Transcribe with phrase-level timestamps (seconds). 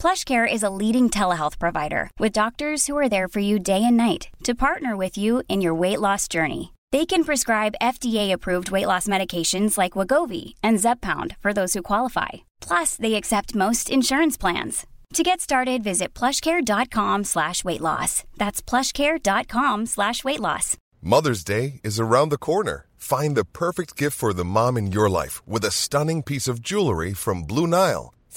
[0.00, 3.96] PlushCare is a leading telehealth provider with doctors who are there for you day and
[3.96, 6.72] night to partner with you in your weight loss journey.
[6.92, 12.28] They can prescribe FDA-approved weight loss medications like Wagovi and Zepbound for those who qualify.
[12.60, 14.86] Plus, they accept most insurance plans.
[15.14, 18.24] To get started, visit plushcare.com slash weight loss.
[18.36, 20.76] That's plushcare.com slash weight loss.
[21.02, 22.86] Mother's Day is around the corner.
[22.96, 26.62] Find the perfect gift for the mom in your life with a stunning piece of
[26.62, 28.14] jewelry from Blue Nile.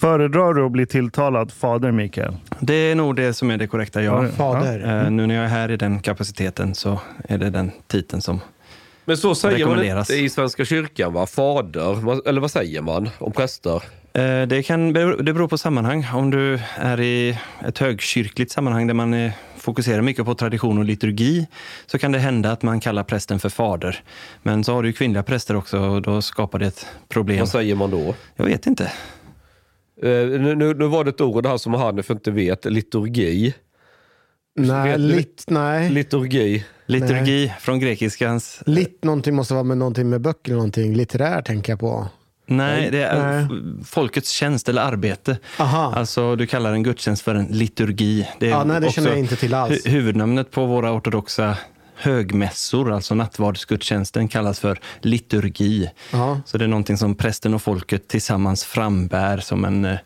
[0.00, 2.36] Föredrar du att bli tilltalad fader, Mikael?
[2.60, 4.28] Det är nog det som är det korrekta, ja.
[4.28, 5.04] Fader.
[5.04, 8.40] Eh, Nu när jag är här i den kapaciteten så är det den titeln som
[9.04, 11.26] Men så säger man inte i Svenska kyrkan, va?
[11.26, 13.82] Fader, eller vad säger man om präster?
[14.12, 16.06] Eh, Det, kan, det beror på sammanhang.
[16.14, 20.84] Om du är i ett högkyrkligt sammanhang där man eh, fokuserar mycket på tradition och
[20.84, 21.46] liturgi
[21.86, 24.02] så kan det hända att man kallar prästen för fader.
[24.42, 27.38] Men så har du ju kvinnliga präster också och då skapar det ett problem.
[27.38, 28.14] Vad säger man då?
[28.36, 28.92] Jag vet inte.
[30.02, 30.08] Eh,
[30.40, 33.54] nu, nu, nu var det ett ord här som Hanif inte vet, liturgi.
[34.56, 35.90] Nej, Vet lit, nej.
[35.90, 36.64] Liturgi.
[36.86, 38.62] Liturgi från grekiskans.
[38.66, 40.94] Lit någonting måste vara med någonting med böcker någonting.
[40.94, 42.08] Litterär tänker jag på.
[42.46, 43.48] Nej, det är Nej.
[43.84, 45.38] folkets tjänst eller arbete.
[45.58, 45.92] Aha.
[45.96, 48.28] Alltså, du kallar en gudstjänst för en liturgi.
[48.40, 49.86] Det är Ja, nej, det känner jag inte till alls.
[49.86, 51.56] hu- Huvudnamnet på våra ortodoxa
[52.00, 55.90] högmässor, alltså nattvardsgudstjänsten, kallas för liturgi.
[56.12, 56.40] Ja.
[56.44, 59.98] Så det är någonting som prästen och folket tillsammans frambär som en eh,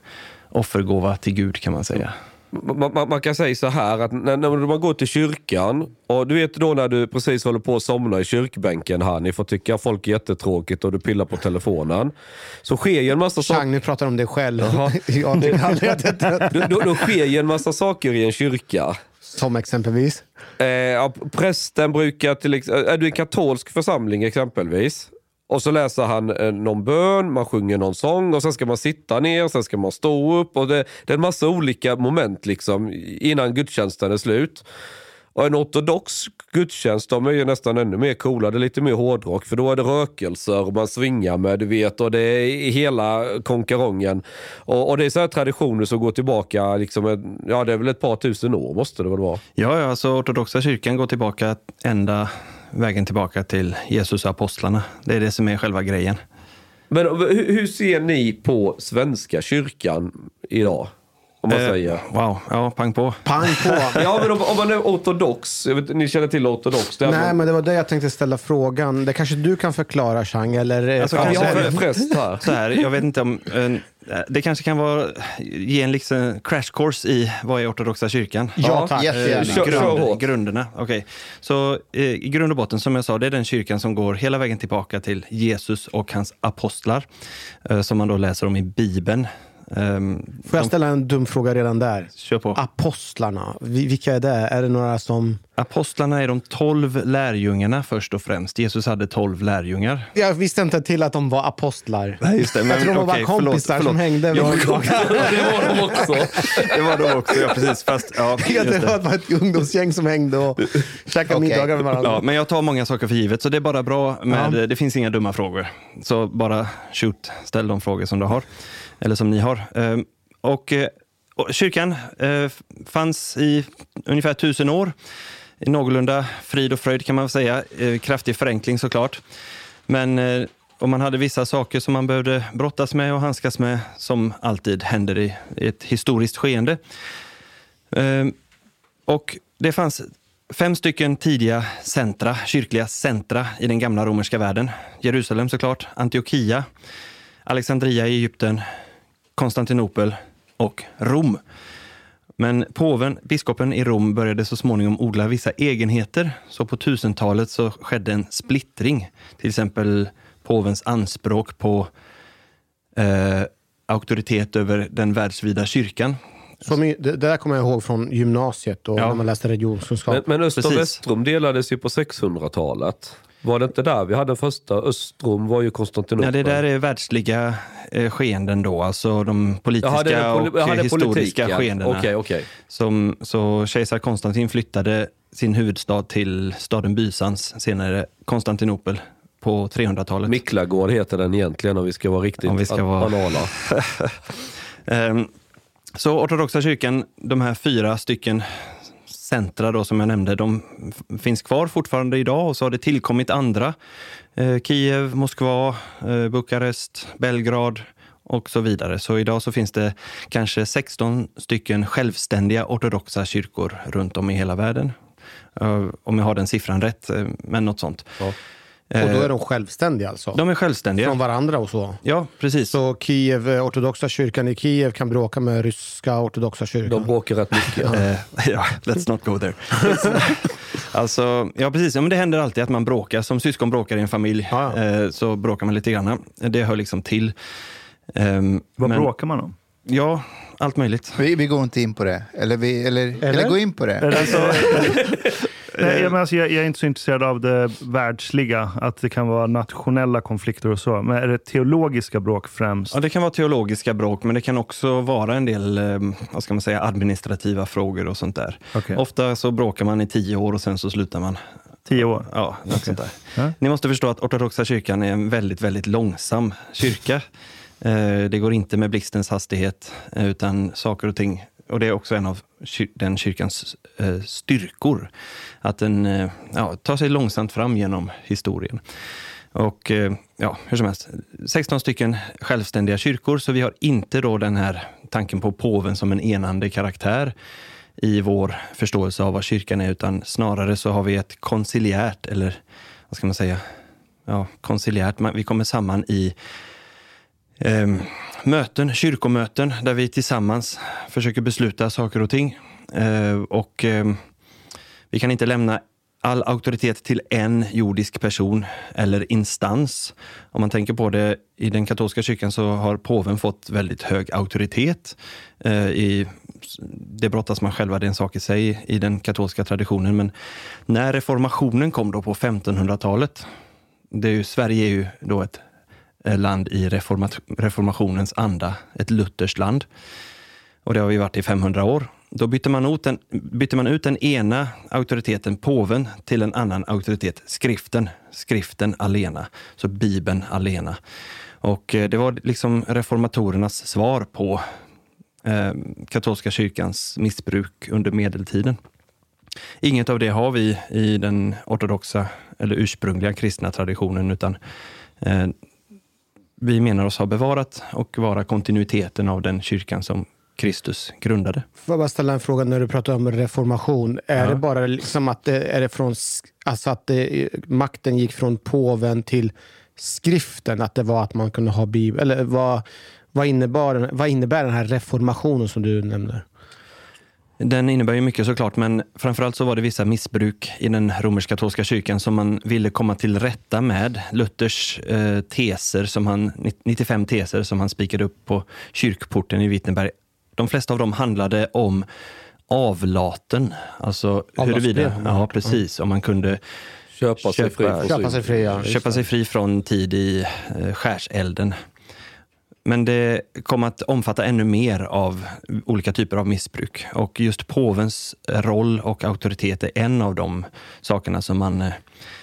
[0.50, 2.12] offergåva till Gud kan man säga.
[2.62, 6.26] Man, man, man kan säga så här att när, när man går till kyrkan och
[6.26, 9.74] du vet då när du precis håller på att somna i kyrkbänken Hanif och tycker
[9.74, 12.10] att folk är jättetråkigt och du pillar på telefonen.
[12.62, 13.66] Så sker ju en massa Chang, saker.
[13.66, 14.62] nu pratar om dig själv.
[15.06, 18.32] Jag tycker aldrig att det Då, då, då sker ju en massa saker i en
[18.32, 18.96] kyrka.
[19.24, 20.22] Som exempelvis.
[20.58, 25.10] Eh, ja, prästen brukar till ex- eh, är du i en katolsk församling exempelvis
[25.48, 28.76] och så läser han eh, någon bön, man sjunger någon sång och sen ska man
[28.76, 32.46] sitta ner, sen ska man stå upp och det, det är en massa olika moment
[32.46, 34.64] liksom innan gudstjänsten är slut.
[35.34, 38.50] Och en ortodox gudstjänst, de är ju nästan ännu mer coola.
[38.50, 41.66] Det är lite mer hårdrock för då är det rökelser och man svingar med, du
[41.66, 44.22] vet, och det är hela konkarongen.
[44.58, 47.88] Och, och det är så här traditioner som går tillbaka, liksom, ja det är väl
[47.88, 49.38] ett par tusen år måste det väl vara.
[49.54, 52.30] Ja, ja, alltså ortodoxa kyrkan går tillbaka ända
[52.70, 54.82] vägen tillbaka till Jesus och apostlarna.
[55.04, 56.16] Det är det som är själva grejen.
[56.88, 60.88] Men hur, hur ser ni på Svenska kyrkan idag?
[61.44, 61.98] Om man Eh, säger.
[62.12, 63.14] Wow, ja, pang på.
[63.24, 63.74] Pang på.
[64.00, 67.00] Ja, men om, om man är ortodox, jag vet, ni känner till ortodox?
[67.00, 69.04] Nej, man, men det var det jag tänkte ställa frågan.
[69.04, 70.54] Det kanske du kan förklara, Chang?
[70.56, 72.38] Eller, eh, Alltså, ja, kanske- har en präst här.
[72.42, 73.40] Så här, jag vet inte om...
[73.54, 75.06] eh, Det kanske kan vara,
[75.38, 78.50] ge en liksom crash course i vad är ortodoxa kyrkan?
[78.56, 79.04] Ja, tack.
[79.04, 79.40] jättegärna.
[79.40, 80.66] Eh, kör grund, grunderna.
[80.76, 81.06] Okej.
[81.40, 84.14] Så eh, i grund och botten, som jag sa, det är den kyrkan som går
[84.14, 87.06] hela vägen tillbaka till Jesus och hans apostlar.
[87.70, 89.26] eh, Som man då läser om i Bibeln.
[89.76, 92.08] Ehm, Får jag ställa en dum fråga redan där?
[92.14, 92.50] Kör på.
[92.52, 94.28] Apostlarna, vi- vilka är det?
[94.28, 95.38] Är det några som...
[95.56, 98.58] Apostlarna är de tolv lärjungarna först och främst.
[98.58, 100.00] Jesus hade tolv lärjungar.
[100.14, 102.18] Jag visste inte till att de var apostlar.
[102.20, 102.60] Nej, just det.
[102.64, 103.90] Men jag tror de var bara okej, förlåt, kompisar förlåt.
[103.90, 104.28] som hängde.
[104.28, 104.66] Ja, vid- det
[105.52, 106.12] var de också.
[106.76, 107.84] Det var de också, ja precis.
[107.84, 108.86] Fast, ja, Jag det det.
[108.98, 110.60] var ett ungdomsgäng som hängde och
[111.06, 111.48] käkade Okej.
[111.48, 112.10] middagar med varandra.
[112.10, 114.76] Ja, men jag tar många saker för givet, så det är bara bra med, det
[114.76, 115.66] finns inga dumma frågor.
[116.02, 118.42] Så bara shoot, ställ de frågor som du har,
[119.00, 119.60] eller som ni har.
[119.74, 120.04] Ehm,
[120.40, 120.88] och, eh,
[121.34, 122.50] och kyrkan eh,
[122.86, 123.64] fanns i
[124.04, 124.92] ungefär tusen år.
[125.58, 127.64] I någorlunda frid och fröjd kan man säga.
[127.78, 129.20] Eh, kraftig förenkling såklart.
[129.86, 130.20] Men
[130.78, 134.82] och man hade vissa saker som man behövde brottas med och handskas med, som alltid
[134.82, 136.78] händer i, ett historiskt skeende.
[137.90, 138.32] Ehm,
[139.04, 140.02] och det fanns
[140.52, 144.70] fem stycken tidiga centra, kyrkliga centra i den gamla romerska världen.
[145.00, 146.64] Jerusalem såklart, Antiochia,
[147.44, 148.60] Alexandria i Egypten,
[149.34, 150.14] Konstantinopel
[150.56, 151.38] och Rom.
[152.36, 156.30] Men påven, biskopen i Rom, började så småningom odla vissa egenheter.
[156.48, 159.10] Så på 1000-talet så skedde en splittring.
[159.38, 160.08] Till exempel
[160.42, 161.86] påvens anspråk på
[162.96, 163.42] eh,
[163.86, 166.16] auktoritet över den världsvida kyrkan.
[166.60, 169.08] Som, i- det, det där kommer jag ihåg från gymnasiet och Ja.
[169.08, 170.14] när man läste religionskunskap.
[170.14, 170.72] Men, men Öst och.
[170.76, 173.16] Västrom delades ju på 600-talet.
[173.44, 174.74] Var det inte där vi hade den första?
[174.74, 176.24] Östrom var ju Konstantinopel.
[176.26, 177.54] Ja, det där är världsliga
[177.92, 181.98] eh, skeenden då, alltså de politiska är poli- och historiska skeendena.
[181.98, 182.44] Okej, okej.
[182.68, 189.00] Som, så kejsar Konstantin flyttade sin huvudstad till staden Bysans, senare Konstantinopel,
[189.40, 190.30] på 300-talet.
[190.30, 193.38] Miklagård heter den egentligen om vi ska vara riktigt Om vi ska an- vara- anala.
[194.86, 195.28] Ehm,
[195.96, 198.42] Så ortodoxa kyrkan, de här fyra stycken
[199.24, 200.62] centra då, som jag nämnde, de
[201.18, 203.74] finns kvar fortfarande idag och så har det tillkommit andra.
[204.34, 205.68] Eh, Kiev, Moskva,
[206.00, 207.80] eh, Bukarest, Belgrad
[208.22, 208.98] och så vidare.
[208.98, 209.94] Så idag så finns det
[210.28, 214.92] kanske 16 stycken självständiga ortodoxa kyrkor runt om i hela världen.
[215.60, 218.04] Eh, Om jag har den siffran rätt, eh, men något sånt
[219.02, 220.34] och då är de självständiga alltså?
[220.36, 221.06] De är självständiga.
[221.06, 221.94] Från varandra och så?
[222.02, 222.70] Ja, precis.
[222.70, 226.90] Så Kiev, eh, ortodoxa kyrkan i Kiev kan bråka med ryska ortodoxa kyrkan?
[226.90, 227.94] De bråkar rätt mycket.
[227.94, 228.14] Eh,
[228.50, 229.52] ja, let's not go there.
[230.92, 231.94] alltså, ja, precis.
[231.94, 233.22] Ja, men det händer alltid att man bråkar.
[233.22, 234.82] Som syskon bråkar i en familj, Ja, ja.
[234.84, 236.22] eh, så bråkar man lite grann.
[236.36, 237.32] Det hör liksom till.
[238.14, 239.54] Ehm, Vad men- bråkar man om?
[239.86, 240.22] Ja,
[240.58, 241.12] allt möjligt.
[241.18, 242.22] Vi, vi går inte in på det.
[242.34, 243.48] Eller, vi, eller, eller?
[243.48, 243.94] gå in på det.
[243.94, 244.38] Är det så?
[245.78, 249.08] Nej, jag, men alltså, jag, jag är inte så intresserad av det världsliga, att det
[249.10, 251.02] kan vara nationella konflikter och så.
[251.02, 252.94] Men är det teologiska bråk främst?
[252.94, 255.98] Ja, det kan vara teologiska bråk, men det kan också vara en del eh,
[256.30, 258.58] vad ska man säga, administrativa frågor och sånt där.
[258.74, 258.96] Okej.
[258.96, 261.38] Ofta så bråkar man i tio år och sen så slutar man.
[261.88, 262.26] Tio år?
[262.32, 263.08] Ja, något sånt där.
[263.36, 263.52] Ja.
[263.58, 267.14] Ni måste förstå att ortodoxa kyrkan är en väldigt, väldigt långsam kyrka.
[267.80, 271.92] Eh, Det går inte med blixtens hastighet, eh, utan saker och ting och det är
[271.92, 272.40] också en av
[272.94, 275.10] den kyrkans eh, styrkor.
[275.64, 278.80] Att den eh, ja, tar sig långsamt fram genom historien.
[279.52, 281.08] Och eh, ja, hur som helst,
[281.46, 286.12] 16 stycken självständiga kyrkor, så vi har inte då den här tanken på påven som
[286.12, 287.34] en enande karaktär
[287.96, 292.54] i vår förståelse av vad kyrkan är, utan snarare så har vi ett konciliärt, eller
[293.08, 293.56] vad ska man säga,
[294.24, 296.34] ja, konciliärt, vi kommer samman i
[297.58, 297.86] eh,
[298.44, 302.58] möten, kyrkomöten, där vi tillsammans försöker besluta saker och ting.
[302.92, 304.14] Eh, och eh,
[305.14, 305.80] vi kan inte lämna
[306.20, 308.64] all auktoritet till en jordisk person
[308.94, 310.14] eller instans.
[310.50, 314.32] Om man tänker på det, i den katolska kyrkan så har påven fått väldigt hög
[314.32, 315.16] auktoritet.
[315.58, 316.26] Eh, i,
[317.20, 320.16] det brottas man själva, det är en sak i sig i den katolska traditionen.
[320.16, 320.32] Men
[320.86, 323.46] när reformationen kom då på 1500-talet,
[324.10, 325.60] det är ju, Sverige är ju då ett
[326.24, 329.84] eh, land i reformat, reformationens anda, ett lutherskt land.
[330.84, 332.08] Och det har vi varit i 500 år.
[332.36, 336.84] Då bytte man, ut den, bytte man ut den ena auktoriteten, påven, till en annan
[336.86, 338.08] auktoritet, skriften.
[338.30, 339.46] Skriften alena,
[339.76, 340.96] så Bibeln alena.
[341.50, 344.60] Och eh, det var liksom reformatorernas svar på
[345.44, 345.72] eh,
[346.08, 348.76] katolska kyrkans missbruk under medeltiden.
[349.80, 352.26] Inget av det har vi i den ortodoxa
[352.58, 354.56] eller ursprungliga kristna traditionen, utan
[355.20, 355.46] eh,
[356.60, 361.62] vi menar oss ha bevarat och vara kontinuiteten av den kyrkan som Kristus grundade.
[361.74, 364.20] Får jag bara ställa en fråga när du pratar om reformation.
[364.26, 364.50] Är Ja.
[364.50, 366.14] det bara liksom att det, är det från,
[366.64, 369.52] alltså att det, makten gick från påven till
[369.96, 370.82] skriften?
[370.82, 372.30] Att det var att man kunde ha bibel?
[372.30, 372.82] Eller vad,
[373.32, 376.44] vad, innebar, vad innebär den här reformationen som du nämner?
[377.58, 381.84] Den innebär ju mycket såklart, men framförallt så var det vissa missbruk i den romersk-katolska
[381.84, 384.20] kyrkan som man ville komma till rätta med.
[384.32, 386.52] Luthers eh, teser, som han,
[386.84, 390.10] 95 teser som han spikade upp på kyrkporten i Wittenberg.
[390.54, 392.04] De flesta av dem handlade om
[392.68, 396.58] avlaten, alltså huruvida, ja precis, om man kunde
[397.20, 398.78] Köpa sig fri Köpa sig fria.
[398.78, 400.46] just köpa sig fri från tid i
[400.80, 401.74] eh, skärselden.
[402.86, 405.46] Men det kom att omfatta ännu mer av
[405.86, 407.06] olika typer av missbruk.
[407.14, 410.64] Och just påvens roll och auktoritet är en av de
[411.00, 411.92] sakerna som man eh,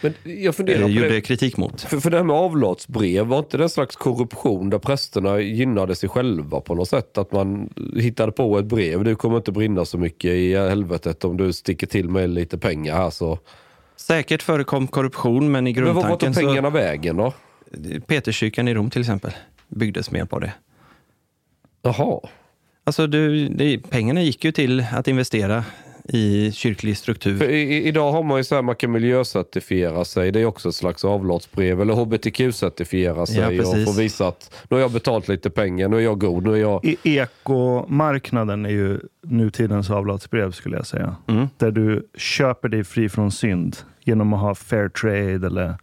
[0.03, 1.21] eh, gjorde det.
[1.21, 1.81] kritik mot.
[1.81, 5.95] För, för det här med avlatsbrev, var inte det en slags korruption där prästerna gynnade
[5.95, 7.17] sig själva på något sätt?
[7.17, 11.37] Att man hittade på ett brev, du kommer inte brinna så mycket i helvetet om
[11.37, 13.39] du sticker till med lite pengar här så
[13.95, 16.73] Säkert förekom korruption, men i Men vad var grundtanken tog pengarna så...
[16.73, 17.33] vägen då?
[18.07, 19.31] Peterskyrkan i Rom till exempel
[19.75, 20.53] byggdes med hjälp av det.
[21.81, 22.19] Jaha.
[22.83, 25.63] Alltså, du, det, pengarna gick ju till att investera
[26.03, 27.37] i kyrklig struktur.
[27.37, 30.31] För i, i- idag har man ju så här, man kan miljöcertifiera sig.
[30.31, 31.81] Det är också ett slags avlatsbrev.
[31.81, 35.97] Eller hbtq-certifiera sig Ja, och få visa att nu har jag betalt lite pengar, nu
[35.97, 36.85] är jag god, nu är jag...
[36.85, 41.15] E- Ekomarknaden är ju nutidens avlatsbrev skulle jag säga.
[41.27, 41.47] Mm.
[41.57, 45.75] Där du köper dig fri från synd genom att ha fair trade eller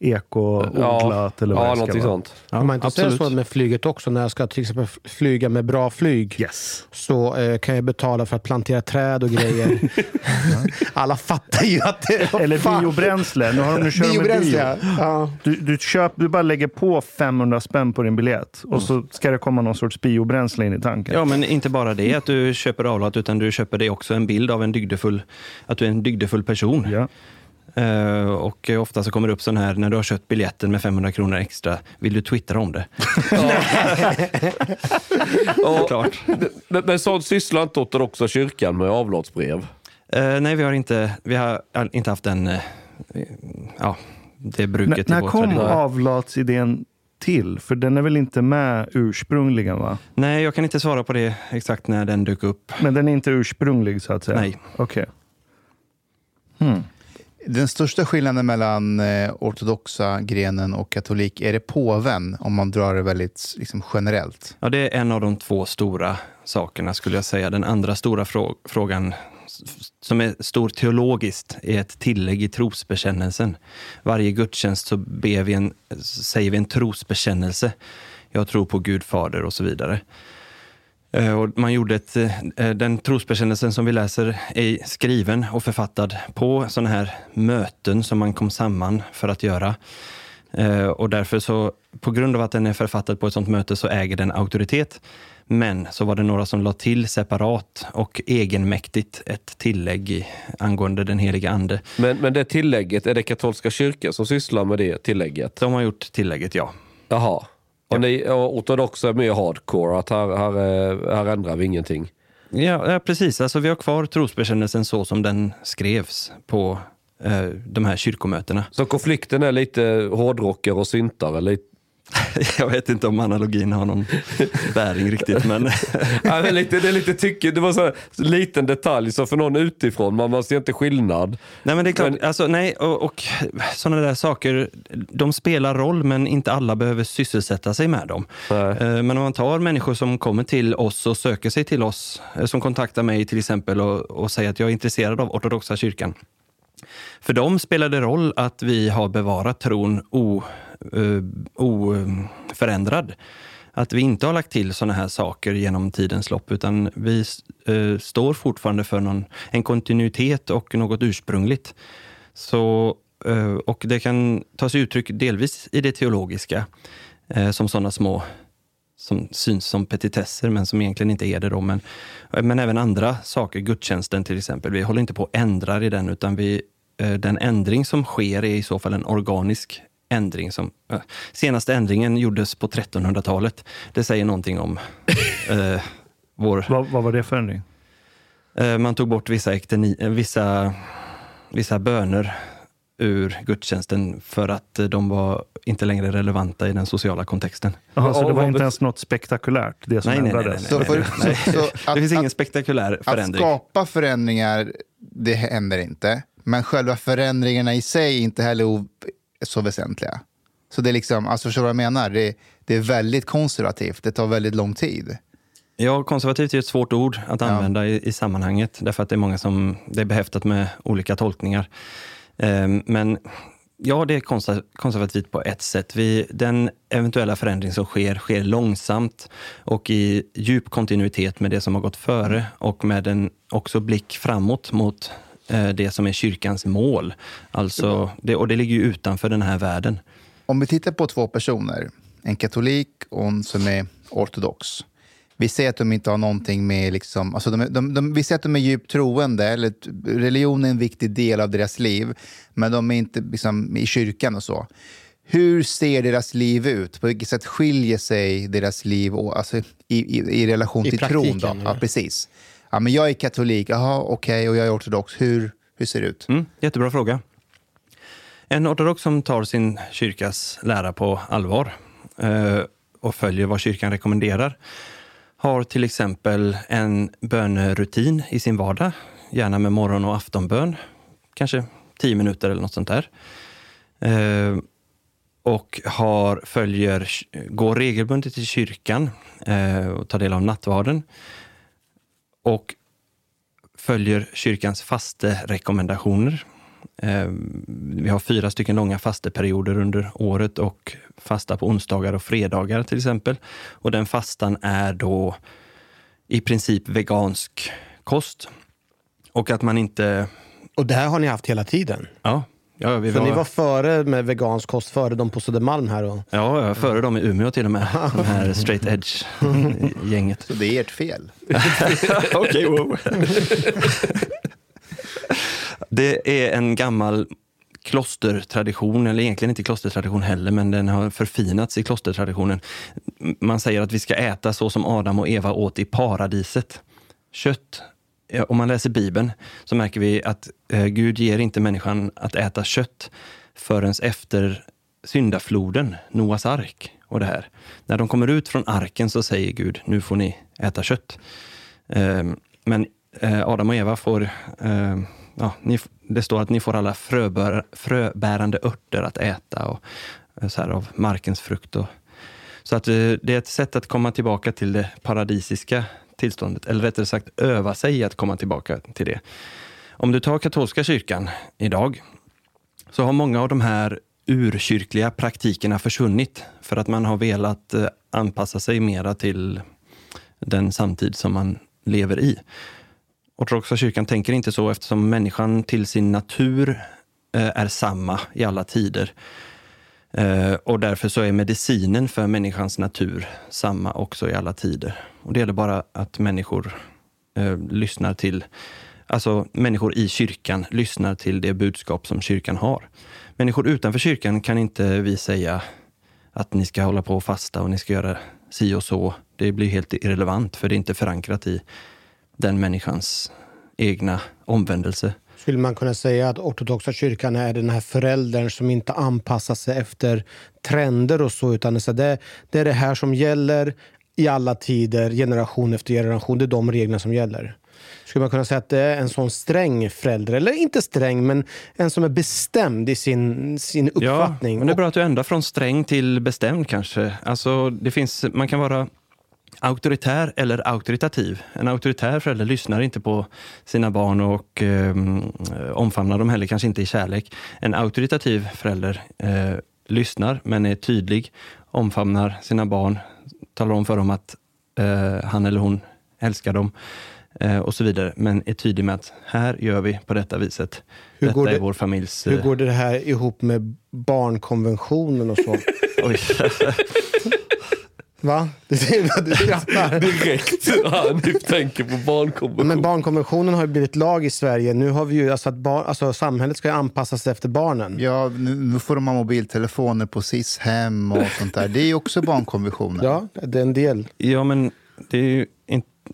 [0.00, 2.02] eko-odlat eller vad ja det ska vara.
[2.02, 2.34] sånt.
[2.50, 4.10] Ja, man inte säga så med flyget också?
[4.10, 6.84] När jag ska till exempel flyga med bra flyg Yes.
[6.92, 9.78] så eh, kan jag betala för att plantera träd och grejer.
[10.92, 12.40] Alla fattar ju att det är...
[12.40, 12.80] Eller Fan.
[12.80, 13.52] biobränsle.
[13.52, 14.32] Nu, har, nu kör de med bio.
[14.32, 14.76] Biobränsle, ja.
[14.98, 15.30] ja.
[15.42, 19.30] Du, du, köp, du bara lägger på 500 spänn på din biljett och så ska
[19.30, 21.14] det komma någon sorts biobränsle in i tanken.
[21.14, 24.26] Ja, men inte bara det att du köper avlat, utan du köper det också en
[24.26, 25.22] bild av en dygdefull,
[25.66, 26.86] att du är en dygdefull person.
[26.90, 27.08] Ja.
[27.76, 30.82] Eh, och ofta så kommer det upp sån här, när du har köpt biljetten med
[30.82, 32.86] 500 kronor extra, vill du twittra om det?
[35.64, 36.20] Och, Klart.
[36.68, 39.66] men, men sånt sysslar inte ortodoxa kyrkan med avlatsbrev?
[40.12, 41.60] Eh, nej, vi har inte, vi har
[41.92, 42.60] inte haft den, eh,
[43.78, 43.96] ja,
[44.38, 45.66] det N- bruket i när vår kom tradition.
[45.66, 46.84] avlatsidén
[47.18, 47.58] till?
[47.60, 49.78] För den är väl inte med ursprungligen?
[49.78, 49.98] va?
[50.14, 52.72] Nej, jag kan inte svara på det exakt när den dök upp.
[52.82, 54.40] Men den är inte ursprunglig så att säga?
[54.40, 54.56] Nej.
[54.76, 55.06] Okej.
[57.48, 62.94] Den största skillnaden mellan eh, ortodoxa grenen och katolik, är det påven om man drar
[62.94, 64.56] det väldigt liksom, generellt?
[64.60, 67.50] Ja, det är en av de två stora sakerna skulle jag säga.
[67.50, 69.14] Den andra stora frå- frågan
[70.02, 73.56] som är stor teologiskt är ett tillägg i trosbekännelsen.
[74.02, 77.72] Varje gudstjänst så ber vi en, säger vi en trosbekännelse.
[78.30, 80.00] Jag tror på Gud Fader och så vidare.
[81.12, 82.16] Eh, Och man gjorde ett,
[82.56, 88.18] eh, den trosbekännelsen som vi läser är skriven och författad på sådana här möten som
[88.18, 89.74] man kom samman för att göra.
[90.52, 93.76] Eh, Och därför så, på grund av att den är författad på ett sådant möte
[93.76, 95.00] så äger den auktoritet.
[95.48, 101.18] Men så var det några som la till separat och egenmäktigt ett tillägg angående den
[101.18, 101.80] heliga ande.
[101.96, 105.56] Men, men det tillägget, är det katolska kyrkan som sysslar med det tillägget?
[105.56, 106.72] De har gjort tillägget, ja.
[107.08, 107.46] Jaha.
[107.88, 112.12] Och ni och ortodoxa är mer hardcore, att här, här, eh, här ändrar vi ingenting.
[112.50, 113.40] Ja, ja, precis.
[113.40, 116.78] Alltså, vi har kvar trosbekännelsen så som den skrevs på
[117.24, 118.64] eh, de här kyrkomötena.
[118.70, 121.40] Så konflikten är lite hårdrockare och syntare.
[121.40, 121.64] Lite,
[122.58, 124.04] Jag vet inte om analogin har någon
[124.74, 125.64] bäring riktigt, men
[126.24, 129.26] ja, men lite, det är lite tycke, det var så här, så liten detalj, så
[129.26, 131.38] för någon utifrån, man, man ser inte skillnad.
[131.62, 133.22] nej, men det är klart, Men- alltså, nej, och, och
[133.74, 138.26] sådana där saker, de spelar roll, men inte alla behöver sysselsätta sig med dem.
[138.50, 138.60] Nej.
[138.80, 142.22] Eh, Men om man tar människor som kommer till oss och söker sig till oss,
[142.36, 145.76] eh, som kontaktar mig till exempel och, och säger att jag är intresserad av ortodoxa
[145.76, 146.14] kyrkan.
[147.20, 150.42] För dem spelar det roll att vi har bevarat tron o,
[150.96, 153.12] uh, oförändrad.
[153.72, 157.24] Att vi inte har lagt till sådana här saker genom tidens lopp, utan vi
[157.68, 161.74] uh, står fortfarande för någon, en kontinuitet och något ursprungligt.
[162.34, 162.94] Så,
[163.26, 166.66] uh, och det kan ta sig uttryck delvis i det teologiska,
[167.52, 168.22] som sådana små
[168.96, 171.48] som syns som petitesser, men som egentligen inte är det.
[171.48, 171.60] Då.
[171.60, 171.80] Men,
[172.30, 174.72] men även andra saker, gudstjänsten till exempel.
[174.72, 176.62] Vi håller inte på och ändrar i den, utan vi,
[177.18, 180.52] den ändring som sker är i så fall en organisk ändring.
[180.52, 181.00] Som, eh,
[181.32, 183.64] senaste ändringen gjordes på 1300-talet.
[183.92, 184.78] Det säger någonting om
[185.50, 185.82] eh,
[186.36, 186.66] vår...
[186.68, 187.62] Vad, vad var det för ändring?
[188.54, 190.74] Eh, man tog bort vissa, ekteni, vissa,
[191.52, 192.34] vissa böner
[192.98, 197.76] ur gudstjänsten för att de var inte längre relevanta i den sociala kontexten.
[197.94, 200.70] Jaha, så det var inte ens något spektakulärt det som Nej, nej, nej, ändrades?
[200.70, 201.54] nej, nej, nej.
[201.54, 203.42] så att, det finns ingen att, spektakulär att förändring.
[203.42, 206.22] skapa förändringar, det händer inte.
[206.44, 208.84] Men själva förändringarna i sig är inte heller
[209.42, 210.20] så väsentliga.
[210.74, 212.10] Så det är liksom, alltså förstår du vad jag menar?
[212.10, 215.16] Det, det är väldigt konservativt, det tar väldigt lång tid.
[215.76, 219.18] Ja, konservativt är ett svårt ord att använda i, i sammanhanget, därför att det är
[219.18, 221.68] många som, det är behäftat med olika tolkningar.
[222.36, 223.18] Ehm, men
[223.76, 225.96] ja, det är konser, konservativt på ett sätt.
[225.96, 229.30] Vi, den eventuella förändring som sker, sker långsamt
[229.64, 234.16] och i djup kontinuitet med det som har gått före och med en också blick
[234.16, 235.10] framåt mot
[235.74, 237.14] det som är kyrkans mål.
[237.50, 239.98] Alltså, det, och det ligger ju utanför den här världen.
[240.46, 241.90] Om vi tittar på två personer,
[242.22, 244.84] en katolik och en som är ortodox.
[245.36, 246.92] Vi ser att de inte har någonting med...
[246.92, 249.72] Liksom, alltså de, de, de, vi ser att de är djupt troende, eller
[250.18, 252.14] religion är en viktig del av deras liv,
[252.54, 254.66] men de är inte liksom, i kyrkan och så.
[255.24, 257.00] Hur ser deras liv ut?
[257.00, 260.98] På vilket sätt skiljer sig deras liv och, alltså, i, i, i relation I till
[260.98, 261.38] tron?
[261.38, 261.56] Då?
[261.64, 261.76] ja.
[261.80, 262.28] precis.
[262.70, 265.20] Ja, men jag är katolik, jaha, okej, och jag är ortodox.
[265.20, 266.26] Hur, hur ser det ut?
[266.28, 267.20] Mm, jättebra fråga.
[268.48, 271.72] En ortodox som tar sin kyrkas lära på allvar
[272.18, 272.60] eh,
[273.00, 274.58] och följer vad kyrkan rekommenderar
[275.36, 278.92] har till exempel en bönerutin i sin vardag,
[279.30, 280.76] gärna med morgon och aftonbön,
[281.34, 281.64] kanske
[281.98, 283.08] tio minuter eller något sånt där.
[284.00, 284.58] Eh,
[285.42, 287.08] och har, följer,
[287.48, 289.10] går regelbundet till kyrkan
[289.46, 291.02] eh, och tar del av nattvarden.
[292.46, 292.74] Och
[293.78, 296.44] följer kyrkans fasterekommendationer.
[297.02, 297.28] Eh,
[297.76, 302.98] vi har fyra stycken långa fasteperioder under året och fasta på onsdagar och fredagar till
[302.98, 303.36] exempel.
[303.70, 305.36] Och den fastan är då
[306.28, 307.70] i princip vegansk
[308.04, 308.48] kost.
[309.32, 310.26] Och att man inte...
[310.74, 312.08] Och det här har ni haft hela tiden?
[312.22, 312.42] Ja.
[312.78, 316.04] Ja vi Så ni var före med vegansk kost, före de på Södermalm här?
[316.04, 316.18] Och...
[316.30, 317.86] Ja, före dem i Umeå till och med.
[318.16, 320.42] De här straight edge-gänget.
[320.46, 321.32] Så det är ert fel?
[322.34, 322.98] Okej, wow.
[325.90, 327.26] Det är en gammal
[327.82, 332.60] klostertradition, eller egentligen inte klostertradition heller, men den har förfinats i klostertraditionen.
[333.40, 336.80] Man säger att vi ska äta så som Adam och Eva åt i paradiset.
[337.32, 337.82] Kött.
[338.28, 339.32] Eh, om man läser Bibeln
[339.64, 343.10] så märker vi att eh, Gud ger inte människan att äta kött
[343.54, 344.64] förrän efter
[345.04, 347.48] syndafloden, Noas ark och det här.
[347.86, 351.18] När de kommer ut från arken så säger Gud, nu får ni äta kött.
[351.88, 352.86] Ehm, men
[353.20, 354.28] eh, Adam och Eva får
[354.60, 355.52] ehm, ja,
[356.08, 359.80] det står att ni får alla fröbär, fröbärande örter att äta och
[360.48, 361.76] så här, av markens frukt.
[361.76, 361.86] Och,
[362.62, 365.84] så att det är ett sätt att komma tillbaka till det paradisiska
[366.16, 369.20] tillståndet, eller rättare sagt öva sig att komma tillbaka till det.
[369.90, 372.02] Om du tar katolska kyrkan idag,
[372.90, 377.86] så har många av de här urkyrkliga praktikerna försvunnit för att man har velat eh,
[378.10, 379.60] anpassa sig mera till
[380.38, 382.38] den samtid som man lever i.
[383.36, 386.80] Ortodoxa kyrkan tänker inte så eftersom människan till sin natur
[387.34, 389.12] eh, är samma i alla tider.
[390.16, 394.98] Eh, och därför så är medicinen för människans natur samma också i alla tider.
[395.22, 396.74] Och det gäller bara att människor
[397.36, 398.44] eh, lyssnar till,
[399.06, 402.88] alltså människor i kyrkan lyssnar till det budskap som kyrkan har.
[403.36, 405.62] Människor utanför kyrkan kan inte vi säga
[406.32, 408.16] att ni ska hålla på och fasta och ni ska göra
[408.50, 409.14] si och så.
[409.36, 411.60] Det blir helt irrelevant för det är inte förankrat i
[412.36, 413.32] den människans
[413.76, 415.14] egna omvändelse.
[415.46, 419.78] Skulle man kunna säga att ortodoxa kyrkan är den här föräldern som inte anpassar sig
[419.78, 420.24] efter
[420.68, 422.18] trender och så, utan det,
[422.50, 423.74] det är det här som gäller
[424.16, 426.38] i alla tider, generation efter generation.
[426.38, 427.56] Det är de reglerna som gäller.
[428.04, 431.44] Skulle man kunna säga att det är en sån sträng förälder, eller inte sträng, men
[431.76, 434.54] en som är bestämd i sin, sin uppfattning?
[434.54, 437.12] Ja, men det är bra att du ändrar från sträng till bestämd kanske.
[437.22, 438.88] Alltså, det finns, man kan vara
[439.60, 441.42] auktoritär eller auktoritativ.
[441.52, 443.26] En auktoritär förälder lyssnar inte på
[443.64, 444.94] sina barn och eh,
[445.72, 447.34] omfamnar dem heller, kanske inte i kärlek.
[447.60, 449.52] En auktoritativ förälder eh,
[449.88, 451.32] lyssnar, men är tydlig,
[451.70, 452.98] omfamnar sina barn,
[453.54, 454.36] talar om för dem att
[454.78, 455.80] eh, han eller hon
[456.20, 456.72] älskar dem
[457.40, 458.12] eh, och så vidare.
[458.16, 460.82] Men är tydlig med att här gör vi på detta viset.
[461.18, 462.26] Hur detta går det, är vår familjs...
[462.26, 465.56] Hur går det här ihop med barnkonventionen och så?
[468.26, 468.48] Va?
[468.68, 468.76] Du,
[469.22, 470.00] du skrattar.
[470.00, 470.68] Direkt.
[470.84, 472.66] Han tänker på barnkonventionen.
[472.68, 474.74] Men barnkonventionen har ju blivit lag i Sverige.
[474.74, 477.96] Nu har vi ju, alltså att bar, alltså samhället ska ju anpassa sig efter barnen.
[477.98, 481.68] Ja, nu, nu får de ha mobiltelefoner på SIS-hem och sånt där.
[481.68, 483.04] Det är ju också barnkonventionen.
[483.04, 484.08] Ja, det är en del.
[484.16, 484.70] Ja, men
[485.10, 485.46] det är ju.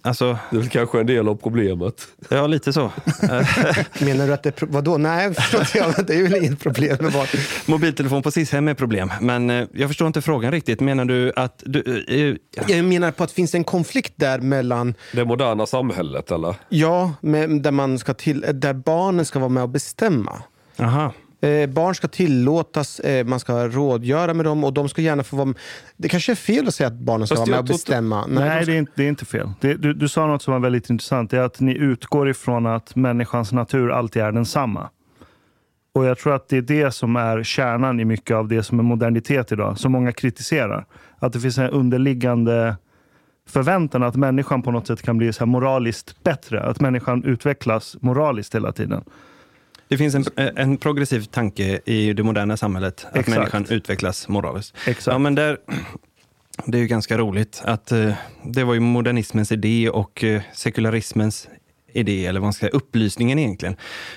[0.03, 1.95] Alltså, det är väl kanske en del av problemet.
[2.29, 2.91] Ja, lite så.
[4.01, 4.67] Menar du att det är...
[4.67, 4.99] Vadå?
[4.99, 5.35] Nej,
[5.75, 7.27] jag, det är väl inget problem med barn.
[7.67, 9.13] Mobiltelefon på SIS-hem är problem.
[9.21, 10.81] Men eh, jag förstår inte frågan riktigt.
[10.81, 11.63] Menar du att...
[11.67, 12.37] Du, eh,
[12.77, 14.95] jag menar på att det finns en konflikt där mellan...
[15.13, 16.55] Det moderna samhället, eller?
[16.69, 20.43] Ja, med, där, man ska till, där barnen ska vara med och bestämma.
[20.79, 21.13] Aha.
[21.43, 25.37] Eh, barn ska tillåtas, eh, man ska rådgöra med dem och de ska gärna få
[25.37, 25.55] vara...
[25.97, 28.27] Det kanske är fel att säga att barnen ska Fast vara med och bestämma.
[28.27, 29.51] Nej, Nej det, är inte, det är inte fel.
[29.61, 31.31] Det, du, du sa något som var väldigt intressant.
[31.31, 34.91] Det är att ni utgår ifrån att människans natur alltid är densamma.
[35.95, 38.79] Och jag tror att det är det som är kärnan i mycket av det som
[38.79, 40.87] är modernitet idag, som många kritiserar.
[41.19, 42.77] Att det finns en underliggande
[43.49, 46.63] förväntan att människan på något sätt kan bli så moraliskt bättre.
[46.63, 49.05] Att människan utvecklas moraliskt hela tiden.
[49.93, 53.39] Det finns en, en progressiv tanke i det moderna samhället, att Exakt.
[53.39, 54.77] människan utvecklas moraliskt.
[54.87, 55.07] Exakt.
[55.07, 55.59] Ja, men där,
[56.67, 61.49] det är ju ganska roligt att eh, det var ju modernismens idé och eh, sekularismens
[61.93, 63.77] idé, eller vad man ska säga, upplysningen egentligen.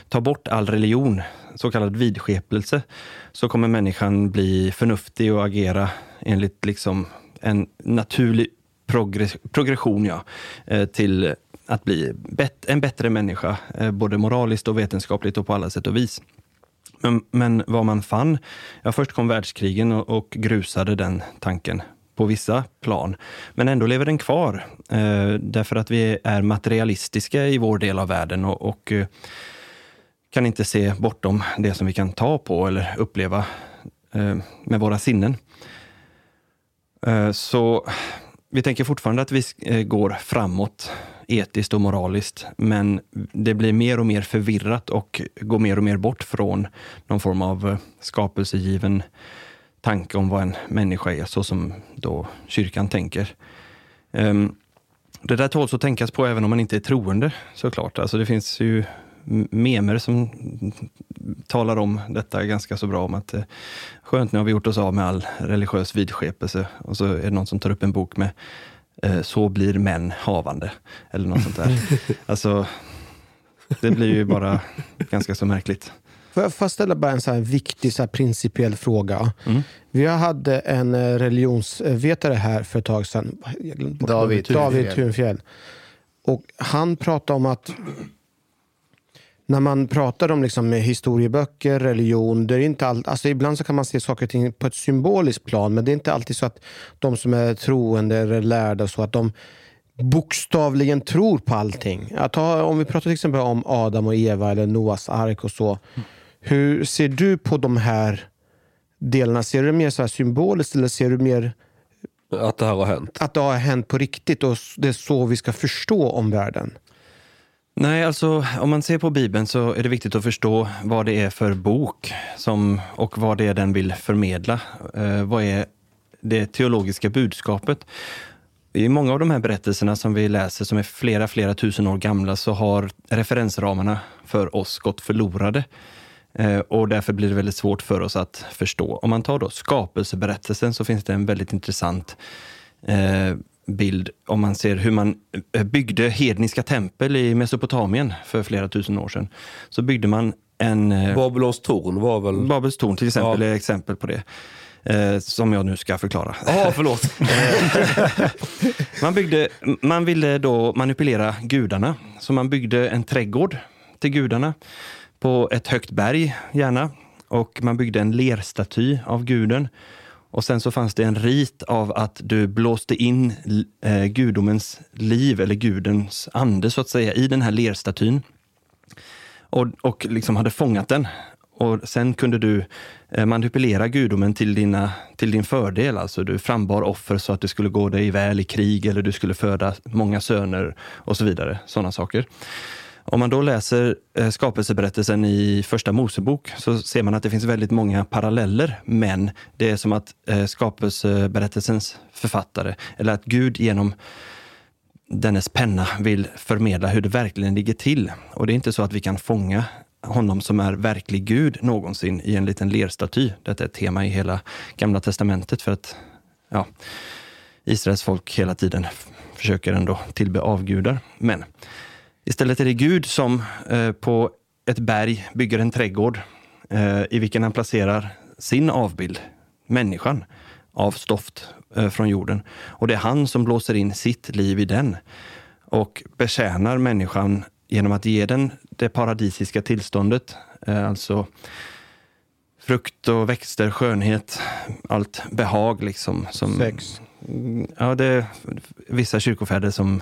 [0.10, 1.22] Ta bort all religion,
[1.56, 2.82] så kallad vidskepelse,
[3.32, 7.08] så kommer människan bli förnuftig och agera enligt liksom
[7.42, 8.48] en naturlig
[9.52, 10.24] progression ja,
[10.68, 11.36] eh, till
[11.68, 12.14] att bli
[12.68, 16.22] en bättre människa, eh, både moraliskt och vetenskapligt och på alla sätt och vis.
[17.02, 18.38] Men, men vad man fann,
[18.82, 21.82] ja först kom världskrigen och, och grusade den tanken
[22.16, 23.16] på vissa plan.
[23.54, 28.08] Men ändå lever den kvar, eh, därför att vi är materialistiska i vår del av
[28.08, 29.08] världen och, och eh,
[30.32, 33.46] kan inte se bortom det som vi kan ta på eller uppleva
[34.14, 35.38] eh, med våra sinnen.
[37.08, 37.88] Eh, så
[38.52, 40.92] vi tänker fortfarande att vi eh, går framåt
[41.28, 43.02] etiskt och moraliskt, men
[43.34, 46.68] det blir mer och mer förvirrat och går mer och mer bort från
[47.08, 49.04] någon form av eh, skapelsegiven
[49.82, 53.36] tanke om vad en människa är, så som då kyrkan tänker.
[54.12, 54.56] Ehm,
[55.22, 58.00] det där tåls att tänkas på även om man inte är troende såklart.
[58.00, 58.84] Alltså det finns ju
[59.50, 60.30] memer som
[61.48, 63.06] talar om detta ganska så bra.
[63.06, 63.42] Om att eh,
[64.04, 66.68] skönt, nu har vi gjort oss av med all religiös vidskepelse.
[66.78, 68.30] Och så är det någon som tar upp en bok med
[69.24, 70.72] så blir män havande.
[71.12, 71.80] Eller något sånt där.
[72.26, 72.66] alltså,
[73.82, 74.62] det blir ju bara
[74.98, 75.92] ganska så märkligt.
[76.36, 79.34] Får jag får ställa bara en så här viktig så här principiell fråga?
[79.46, 79.62] Mm.
[79.92, 83.38] Vi hade en eh, religionsvetare här för ett tag sedan.
[84.00, 84.48] David.
[84.50, 84.92] David.
[84.92, 85.42] Thunfjell.
[86.28, 87.72] Och han pratade om att
[89.48, 93.76] när man pratar om liksom historieböcker, religion, det är inte all, alltså ibland så kan
[93.76, 96.46] man se saker och ting på ett symboliskt plan, men det är inte alltid så
[96.46, 96.60] att
[97.00, 99.32] de som är troende eller lärda så att de
[100.04, 102.14] bokstavligen tror på allting.
[102.18, 105.52] Att ta, om vi pratar till exempel om Adam och Eva eller Noas ark och
[105.52, 105.80] så.
[106.40, 108.28] Hur ser du på de här
[109.00, 109.44] delarna?
[109.44, 111.54] Ser du det mer så här symboliskt eller ser du mer
[112.32, 113.18] Att det här har hänt.
[113.22, 116.74] att det har hänt på riktigt och det är så vi ska förstå om världen?
[117.78, 121.22] Nej, alltså om man ser på Bibeln så är det viktigt att förstå vad det
[121.22, 124.62] är för bok som, och vad det är den vill förmedla.
[124.94, 125.66] Eh, vad är
[126.22, 127.86] det teologiska budskapet?
[128.74, 131.98] I många av de här berättelserna som vi läser, som är flera, flera tusen år
[131.98, 135.64] gamla, så har referensramarna för oss gått förlorade.
[136.34, 138.98] Eh, och därför blir det väldigt svårt för oss att förstå.
[138.98, 142.18] Om man tar då skapelseberättelsen så finns det en väldigt intressant
[142.88, 143.36] eh,
[143.68, 145.16] bild om man ser hur man
[145.58, 149.28] eh, byggde hedniska tempel i Mesopotamien för flera tusen år sedan.
[149.70, 150.92] Så byggde man en...
[150.92, 152.36] eh, Babylons torn var väl...
[152.48, 153.48] Babels torn till exempel Ja.
[153.48, 154.24] är exempel på det.
[154.84, 156.36] Eh, som jag nu ska förklara.
[156.48, 157.02] Ja, förlåt.
[159.02, 159.48] Man, byggde,
[159.82, 163.58] man ville då manipulera gudarna, så man byggde en trädgård
[164.00, 164.54] till gudarna
[165.20, 166.90] på ett högt berg, gärna.
[167.28, 169.68] Och man byggde en lerstaty av guden.
[170.36, 173.34] Och sen så fanns det en rit av att du blåste in
[173.82, 178.22] eh, gudomens liv, eller gudens ande så att säga, i den här lerstatyn.
[179.40, 181.08] Och, och liksom hade fångat den.
[181.58, 182.66] Och sen kunde du
[183.12, 185.98] eh, manipulera gudomen till, dina, till din fördel.
[185.98, 189.12] Alltså du frambar offer så att det skulle gå dig väl i krig eller du
[189.12, 191.60] skulle föda många söner och så vidare.
[191.66, 192.26] Sådana saker.
[193.08, 197.44] Om man då läser eh, skapelseberättelsen i första Mosebok så ser man att det finns
[197.44, 203.94] väldigt många paralleller, men det är som att eh, skapelseberättelsens författare, eller att Gud genom
[205.10, 208.12] dennes penna vill förmedla hur det verkligen ligger till.
[208.34, 209.66] Och det är inte så att vi kan fånga
[210.02, 213.32] honom som är verklig Gud någonsin i en liten lerstaty.
[213.44, 214.40] Detta är ett tema i hela
[214.78, 215.96] Gamla Testamentet för att
[216.50, 216.68] ja,
[217.66, 218.86] Israels folk hela tiden
[219.36, 221.00] försöker ändå tillbe avgudar.
[221.18, 221.44] Men
[222.26, 224.32] istället är det Gud som eh, på
[224.66, 226.20] ett berg bygger en trädgård
[226.70, 229.20] eh, i vilken han placerar sin avbild,
[229.68, 230.24] människan,
[230.74, 232.42] av stoft eh, från jorden.
[232.50, 234.98] Och det är han som blåser in sitt liv i den
[235.66, 240.36] och betjänar människan genom att ge den det paradisiska tillståndet.
[240.68, 241.28] Alltså
[242.62, 244.40] frukt och växter, skönhet,
[244.90, 246.28] allt behag liksom.
[246.32, 247.02] Som, Sex.
[247.78, 248.26] Ja, det är
[248.88, 250.02] vissa kyrkofäder som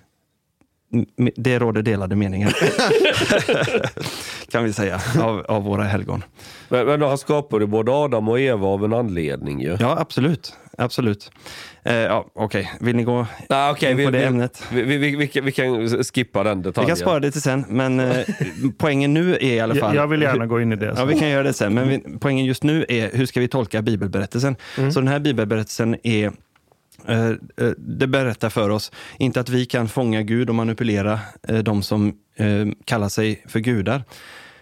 [1.35, 2.53] Det råder delade meningar.
[4.51, 6.23] kan vi säga, av, av våra helgon.
[6.69, 9.77] Men, men han skapade både Adam och Eva av en anledning ju.
[9.79, 10.53] Ja, absolut.
[10.77, 11.31] absolut.
[11.83, 14.63] Eh, ja, Okej, vill ni gå Nej, okej, in vi, på det vi, ämnet?
[14.71, 16.87] vi, vi, vi, vi, kan- vi skippa den Vi detaljen.
[16.87, 18.25] kan spara det till sen, men eh,
[18.77, 19.95] poängen nu är i alla fall...
[19.95, 20.93] Jag, vill gärna gå in i det.
[20.97, 21.73] Ja, vi kan göra det sen.
[21.73, 24.55] Men vi, poängen just nu är hur ska vi tolka bibelberättelsen?
[24.75, 26.31] Så den här bibelberättelsen är
[27.07, 31.57] Eh, eh, det berättar för oss, inte att vi kan fånga Gud och manipulera eh,
[31.57, 32.17] de som
[32.85, 34.03] kallar sig för gudar.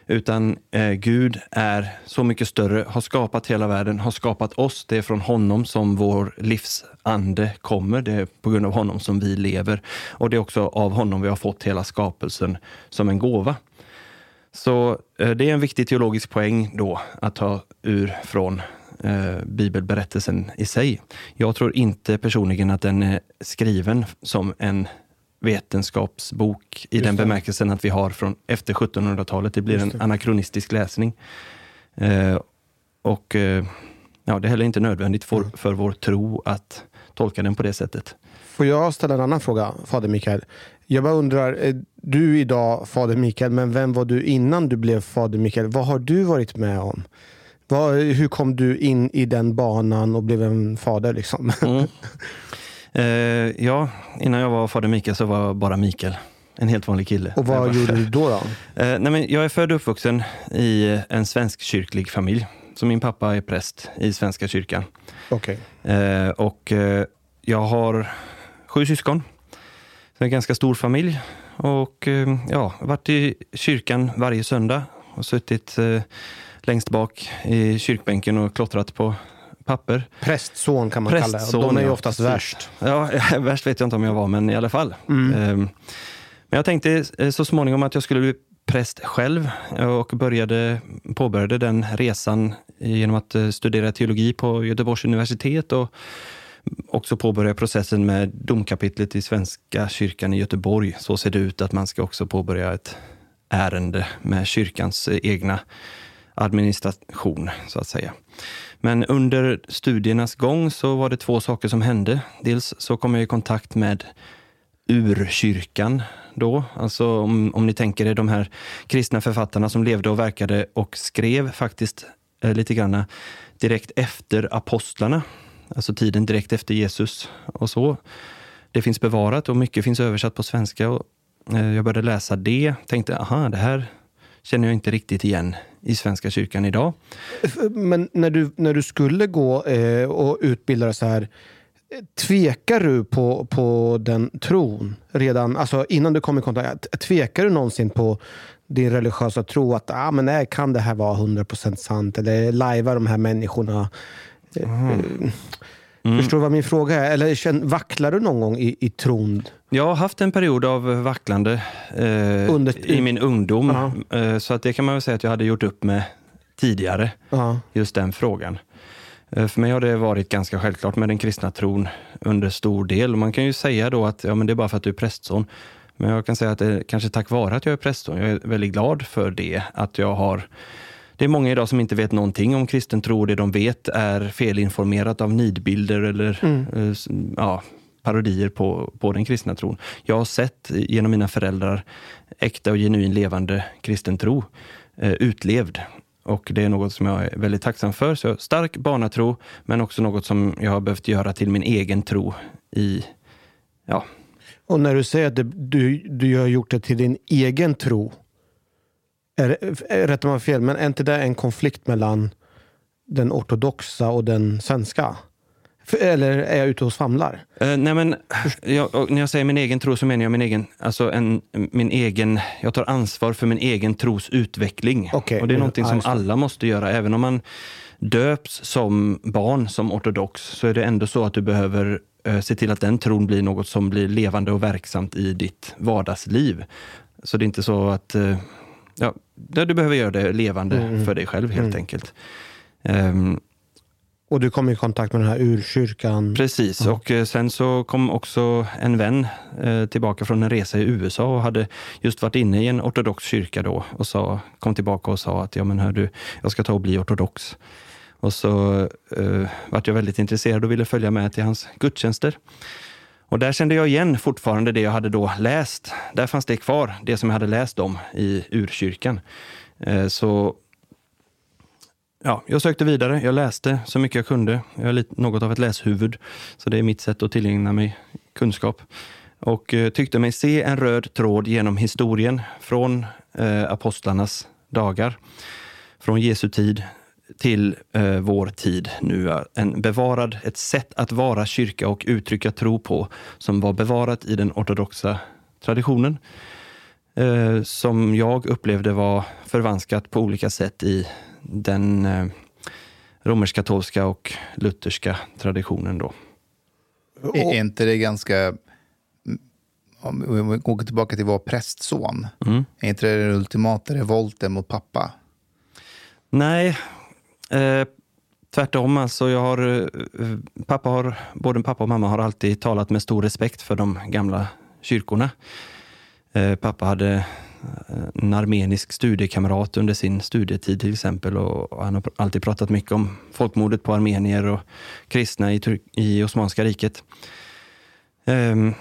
[0.08, 0.58] Utan
[0.95, 4.86] Gud är så mycket större, har skapat hela världen, har skapat oss.
[4.86, 8.02] Det är från honom som vår livsande kommer.
[8.02, 9.82] Det är på grund av honom som vi lever.
[10.10, 12.58] Och det är också av honom vi har fått hela skapelsen
[12.89, 13.56] som en gåva.
[14.52, 18.62] Så det är en viktig teologisk poäng då att ta ur från
[19.04, 21.02] eh, bibelberättelsen i sig.
[21.34, 24.88] Jag tror inte personligen att den är skriven som en
[25.42, 27.24] vetenskapsbok i den det.
[27.24, 29.54] bemärkelsen att vi har från efter 1700-talet.
[29.54, 30.04] Det blir Just en det.
[30.04, 31.14] anakronistisk läsning.
[31.96, 32.40] Eh,
[33.02, 33.66] och eh,
[34.26, 35.52] ja, det är heller inte nödvändigt för, Mm.
[35.52, 36.84] för vår tro att
[37.14, 38.16] tolka den på det sättet.
[38.46, 40.46] Får jag ställa en annan fråga, Fader Mikael?
[40.88, 45.02] Jag bara undrar, eh, du idag Fader Mikael, men vem var du innan du blev
[45.02, 45.68] Fader Mikael?
[45.68, 47.04] Vad har du varit med om?
[47.69, 51.13] Vad, hur kom du in i den banan och blev en fader?
[51.13, 51.51] Liksom?
[51.62, 51.88] Mm.
[52.93, 53.05] Eh,
[53.65, 56.17] ja, innan jag var fader Mikael så var jag bara Mikael.
[56.55, 57.34] En helt vanlig kille.
[57.36, 58.29] Och vad gjorde du då?
[58.29, 58.36] då?
[58.84, 62.47] Eh, nej men jag är född och uppvuxen i en svensk kyrklig familj.
[62.75, 64.84] Så min pappa är präst i Svenska kyrkan.
[65.29, 65.60] Okej.
[65.84, 67.05] Eh, och eh,
[67.41, 68.12] jag har
[68.67, 69.23] sju syskon.
[70.17, 71.19] Så en ganska stor familj.
[71.55, 74.84] Och eh, ja, varit i kyrkan varje söndag
[75.15, 76.01] och suttit eh,
[76.62, 79.15] längst bak i kyrkbänken och klottrat på
[79.65, 80.04] papper.
[80.22, 81.32] Prästson kan man kalla det.
[81.32, 82.34] Prästson, Och De är ju ja, oftast precis.
[82.34, 82.69] värst.
[82.80, 84.95] Ja, värst vet jag inte om jag var, men i alla fall.
[85.10, 85.43] Mm.
[85.43, 85.69] Ehm,
[86.50, 88.34] Men jag tänkte eh, så småningom att jag skulle bli
[88.65, 90.82] präst själv och började,
[91.15, 95.93] påbörjade den resan genom att eh, studera teologi på Göteborgs universitet och
[96.88, 100.95] också påbörja processen med domkapitlet i Svenska kyrkan i Göteborg.
[101.00, 102.98] Så ser det ut att man ska också påbörja ett
[103.50, 105.60] ärende med kyrkans eh, egna
[106.39, 108.13] administration, så att säga.
[108.80, 112.21] Men under studiernas gång så var det två saker som hände.
[112.41, 114.04] Dels så kom jag i kontakt med
[114.89, 116.02] urkyrkan
[116.36, 116.63] då.
[116.73, 118.49] Alltså om, om ni tänker er de här
[118.88, 122.06] kristna författarna som levde och verkade och skrev faktiskt
[122.43, 123.04] eh, lite grann
[123.60, 125.21] direkt efter apostlarna.
[125.75, 127.97] Alltså tiden direkt efter Jesus och så.
[128.71, 130.89] Det finns bevarat och mycket finns översatt på svenska.
[130.89, 131.04] Och,
[131.54, 133.88] eh, jag började läsa det, tänkte aha, det här
[134.43, 136.93] känner jag inte riktigt igen i Svenska kyrkan idag.
[137.71, 142.80] Men när du, när du skulle gå eh, och utbilda dig så här, eh, tvekar
[142.80, 146.99] du på, på den tron redan, alltså innan du kom i kontakt?
[146.99, 148.17] Tvekar du någonsin på
[148.67, 152.17] din religiösa tro att ah, men nej, kan det här vara 100% sant?
[152.17, 153.89] Eller lajvar de här människorna?
[154.56, 154.97] Eh,
[156.04, 157.12] eh, Förstår du vad min fråga är?
[157.12, 159.44] Eller känn, vacklar du någon gång i, i tron?
[159.70, 161.54] Jag har haft en period av vacklande
[161.98, 163.94] eh, Under- i min ungdom.
[164.10, 164.18] Ja.
[164.18, 166.04] Eh, så att det kan man väl säga att jag hade gjort upp med
[166.60, 167.60] tidigare, Ja.
[167.74, 168.58] just den frågan.
[169.32, 171.88] Eh, för mig har det varit ganska självklart med den kristna tron
[172.22, 173.16] under stor del.
[173.16, 174.94] Man kan ju säga då att ja, men det är bara för att du är
[174.94, 175.46] prästson.
[175.98, 178.18] Men jag kan säga att det är kanske tack vare att jag är prästson.
[178.18, 179.64] Jag är väldigt glad för det.
[179.74, 180.48] Att jag har
[181.19, 183.25] det är många idag som inte vet någonting om kristen tro.
[183.25, 186.39] Det de vet är felinformerat av nidbilder eller
[186.75, 187.63] eh, s- ja,
[188.03, 189.77] parodier på, på den kristna tron.
[190.03, 191.84] Jag har sett genom mina föräldrar
[192.39, 194.43] äkta och genuin levande kristen tro
[194.97, 195.79] eh, utlevd.
[196.23, 198.15] Och det är något som jag är väldigt tacksam för.
[198.15, 202.34] Så stark barnatro, men också något som jag har behövt göra till min egen tro
[202.75, 203.03] i,
[203.86, 204.05] ja,
[204.67, 205.36] Och när du säger att
[205.71, 208.12] du, du har gjort det till din egen tro,
[209.39, 212.30] är, rättar man fel, men är inte det en konflikt mellan
[213.08, 215.15] den ortodoxa och den svenska?
[215.99, 217.43] Eller är jag ute och svamlar?
[217.60, 218.15] Eh, nej men,
[218.62, 221.91] jag, när jag säger min egen tro så menar jag min egen, alltså en, min
[221.91, 225.10] egen, jag tar ansvar för min egen tros utveckling.
[225.13, 226.91] Okej, och det är någonting som alla måste göra.
[226.91, 227.41] Även om man
[227.99, 232.56] döps som barn, som ortodox, så är det ändå så att du behöver eh, se
[232.56, 236.63] till att den tron blir något som blir levande och verksamt i ditt vardagsliv.
[237.23, 238.38] Så det är inte så att eh,
[239.00, 239.14] ja,
[239.66, 241.06] du behöver göra det levande Mm.
[241.06, 241.78] för dig själv helt Mm.
[241.78, 242.14] enkelt.
[242.84, 243.40] Ehm,
[244.32, 246.36] Och du kom i kontakt med den här urkyrkan.
[246.36, 246.92] Precis, Ja.
[246.92, 249.28] och eh, sen så kom också en vän
[249.62, 251.68] eh, tillbaka från en resa i USA och hade
[252.02, 255.56] just varit inne i en ortodox kyrka då och sa, kom tillbaka och sa att
[255.56, 256.10] ja, men hör du,
[256.42, 257.58] jag ska ta och bli ortodox.
[258.22, 258.82] Och så
[259.18, 262.38] eh, vart jag väldigt intresserad och ville följa med till hans gudstjänster.
[263.30, 265.94] Och där kände jag igen fortfarande det jag hade då läst.
[266.13, 269.20] Där fanns det kvar, det som jag hade läst om i urkyrkan.
[269.80, 270.56] Eh, så
[272.24, 273.22] ja, jag sökte vidare.
[273.24, 274.62] Jag läste så mycket jag kunde.
[274.76, 276.18] Jag är lite, något av ett läshuvud,
[276.58, 277.98] så det är mitt sätt att tillägna mig
[278.34, 278.82] kunskap.
[279.39, 285.18] Och eh, tyckte mig se en röd tråd genom historien från eh, apostlarnas dagar,
[286.00, 286.84] från Jesu tid
[287.39, 289.30] till eh, vår tid nu.
[289.30, 294.25] är En bevarad, ett sätt att vara kyrka och uttrycka tro på som var bevarat
[294.25, 295.19] i den ortodoxa
[295.60, 296.17] traditionen.
[297.15, 301.08] Eh, som jag upplevde var förvanskat på olika sätt i
[301.41, 302.25] den eh,
[303.23, 305.97] romersk-katolska och lutherska traditionen.
[305.97, 306.13] Då.
[307.21, 308.54] Är är inte det ganska...
[310.02, 312.28] Om vi går tillbaka till vår prästson.
[312.45, 312.65] Mm.
[312.80, 315.12] Är inte det den ultimata revolten mot pappa?
[316.30, 316.78] Nej,
[317.50, 317.86] eh,
[318.56, 318.98] tvärtom.
[318.98, 323.22] Alltså jag har, eh, pappa har, både pappa och mamma har alltid talat med stor
[323.22, 324.48] respekt för de gamla
[324.82, 325.30] kyrkorna.
[326.34, 327.26] Eh, pappa hade
[327.88, 332.92] eh, en armenisk studiekamrat under sin studietid till exempel och han har alltid pratat mycket
[332.92, 334.60] om folkmordet på armenier och
[335.08, 337.04] kristna i, Tur- i Osmanska riket.
[338.26, 338.74] Ehm,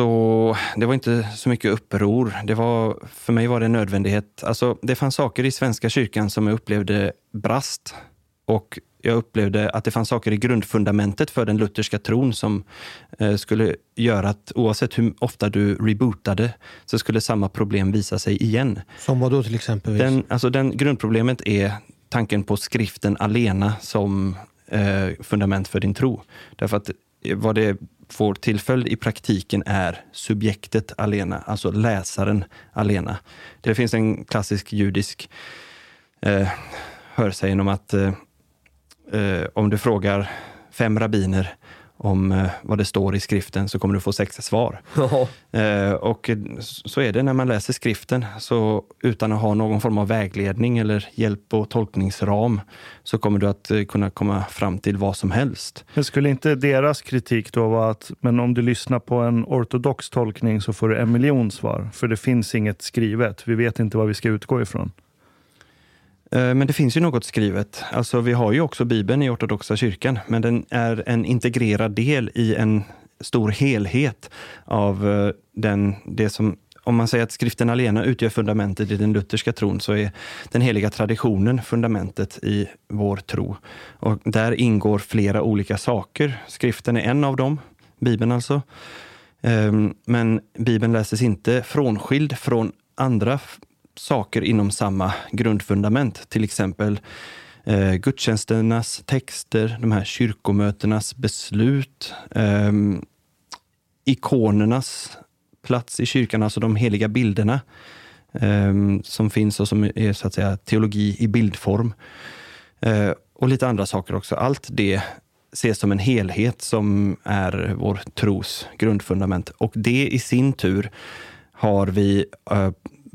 [0.00, 2.34] så det var inte så mycket uppror.
[2.44, 4.44] Det var, för mig var det en nödvändighet.
[4.44, 7.94] Alltså, det fanns saker i Svenska kyrkan som jag upplevde brast.
[8.46, 12.64] Och jag upplevde att det fanns saker i grundfundamentet för den lutherska tron som
[13.18, 18.42] eh, skulle göra att oavsett hur ofta du rebootade så skulle samma problem visa sig
[18.42, 18.80] igen.
[18.98, 19.98] Som vad då till exempel?
[19.98, 21.72] Den, alltså den grundproblemet är
[22.08, 24.36] tanken på skriften alena som
[24.66, 26.22] eh, fundament för din tro.
[26.56, 26.90] Därför att
[27.24, 27.76] eh, vad det
[28.12, 33.16] får till följd i praktiken är subjektet alena, alltså läsaren alena.
[33.60, 35.30] Det finns en klassisk judisk
[36.22, 36.48] eh,
[37.14, 38.12] hörsägen om att eh,
[39.12, 40.30] eh om du frågar
[40.70, 41.54] fem rabbiner
[42.02, 44.80] om eh, vad det står i skriften så kommer du få sex svar.
[45.52, 46.30] Eh, och
[46.84, 48.24] så är det när man läser skriften.
[48.38, 52.60] Så utan att ha någon form av vägledning eller hjälp och tolkningsram
[53.02, 55.84] så kommer du att eh, kunna komma fram till vad som helst.
[55.94, 60.10] Men skulle inte deras kritik då vara att men om du lyssnar på en ortodox
[60.10, 61.88] tolkning så får du en miljon svar?
[61.92, 63.48] För det finns inget skrivet.
[63.48, 64.92] Vi vet inte vad vi ska utgå ifrån.
[66.30, 67.84] Eh, men det finns ju något skrivet.
[67.92, 72.30] Alltså, vi har ju också Bibeln i ortodoxa kyrkan, men den är en integrerad del
[72.34, 72.82] i en
[73.20, 74.30] stor helhet
[74.64, 79.12] av eh, den, det som om man säger att skriften alena utgör fundamentet i den
[79.12, 80.10] lutherska tron så är
[80.50, 83.56] den heliga traditionen fundamentet i vår tro.
[83.86, 86.42] Och där ingår flera olika saker.
[86.48, 87.60] Skriften är en av dem,
[87.98, 88.62] Bibeln alltså.
[89.42, 93.38] Ehm, men Bibeln läses inte frånskild från andra
[93.96, 96.28] saker inom samma grundfundament.
[96.28, 97.00] Till exempel
[97.64, 102.72] eh, gudstjänsternas texter, de här kyrkomötenas beslut, eh,
[104.04, 105.18] ikonernas
[105.62, 107.60] plats i kyrkan, alltså de heliga bilderna
[108.32, 111.94] eh, som finns och som är så att säga teologi i bildform.
[112.80, 114.34] Eh, och lite andra saker också.
[114.34, 115.02] Allt det
[115.52, 119.48] ses som en helhet som är vår tros grundfundament.
[119.48, 120.90] Och det i sin tur
[121.52, 122.70] har vi eh,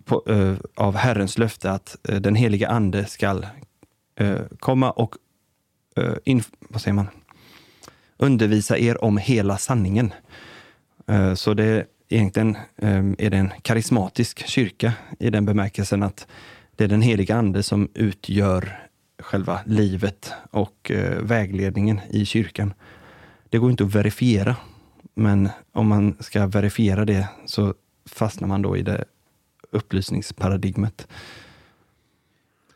[0.06, 3.48] på, eh, av Herrens löfte att eh, den heliga ande skall
[4.20, 5.16] eh, komma och
[5.96, 7.08] eh, vad säger man?
[8.18, 10.14] undervisa er om hela sanningen.
[11.08, 16.28] Eh, så det egentligen eh, är det en karismatisk kyrka i den bemärkelsen att
[16.76, 18.80] det är den heliga ande som utgör
[19.20, 22.74] själva livet och eh, vägledningen i kyrkan.
[23.50, 24.56] Det går inte att verifiera,
[25.14, 27.74] men om man ska verifiera det så
[28.06, 29.06] fastnar man då i det
[29.76, 31.08] upplysningsparadigmet.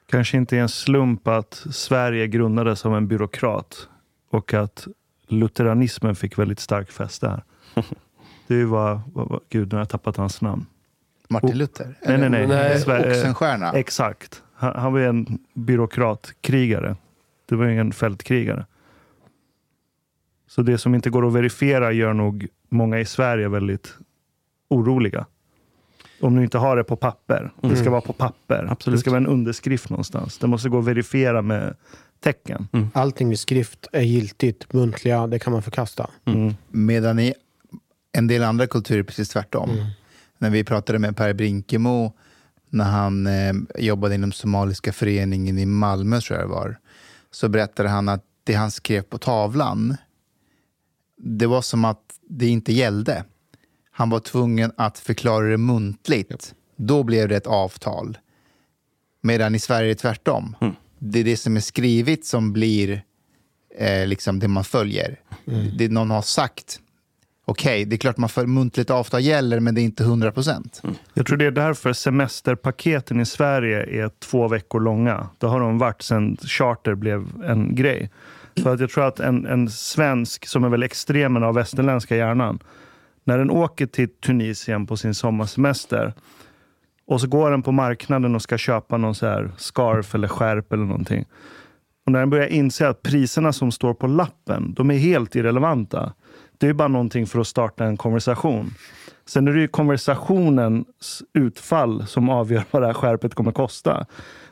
[0.06, 3.88] Kanske inte är en slump att Sverige grundades av en byråkrat
[4.30, 4.88] och att
[5.28, 7.44] lutheranismen fick väldigt stark fäste här.
[8.48, 10.66] Det är ju vad, vad, vad gud, nu har jag tappat hans namn.
[11.30, 11.58] Martin.
[11.58, 11.96] Luther?
[12.06, 12.44] Nej, nej, nej.
[12.44, 13.72] Eller Sver- Oxenstierna?
[13.72, 14.44] Exakt.
[14.54, 16.96] Han, han var en byråkratkrigare.
[17.46, 18.66] Det var ju ingen fältkrigare.
[20.48, 23.98] Så det som inte går att verifiera gör nog många i Sverige väldigt
[24.68, 25.26] oroliga.
[26.22, 27.52] Om du inte har det på papper.
[27.62, 27.92] Det ska Mm.
[27.92, 28.68] vara på papper.
[28.70, 28.98] Absolut.
[28.98, 30.38] Det ska vara en underskrift någonstans.
[30.38, 31.76] Det måste gå att verifiera med
[32.20, 32.68] tecken.
[32.94, 34.74] Allting vid skrift är giltigt.
[34.74, 36.10] Muntliga, det kan man förkasta.
[36.26, 36.54] Mm.
[36.70, 37.34] Medan i
[38.12, 39.70] en del andra kulturer är precis tvärtom.
[39.70, 39.86] Mm.
[40.38, 42.14] När vi pratade med Per Brinkemo
[42.70, 46.80] när han eh, jobbade inom somaliska föreningen i Malmö, tror jag det var.
[47.32, 49.98] Så berättade han att det han skrev på tavlan,
[51.18, 53.24] det var som att det inte gällde.
[54.00, 56.56] Han var tvungen att förklara det muntligt.
[56.76, 58.18] Då blev det ett avtal.
[59.22, 60.56] Medan i Sverige är det tvärtom.
[61.00, 63.04] Det är det som är skrivet som blir
[63.78, 65.20] eh, liksom det man följer.
[65.78, 66.80] Det någon har sagt.
[67.46, 70.82] Okej, det är klart man för muntligt avtal gäller, men det är inte 100 procent.
[71.14, 75.30] Jag tror det är därför semesterpaketen i Sverige är två veckor långa.
[75.38, 78.10] Det har de varit sedan charter blev en grej.
[78.64, 82.60] För att jag tror att en, en svensk som är väl extremen av västerländska hjärnan,
[83.30, 86.14] när den åker till Tunisien på sin sommarsemester
[87.06, 90.74] och så går den på marknaden och ska köpa någon så här scarf eller skärp
[90.74, 91.26] eller någonting.
[92.06, 96.14] Och när den börjar inse att priserna som står på lappen, de är helt irrelevanta.
[96.58, 98.74] Det är bara någonting för att starta en konversation.
[99.26, 104.06] Sen är det ju konversationens utfall som avgör vad det här skärpet kommer kosta.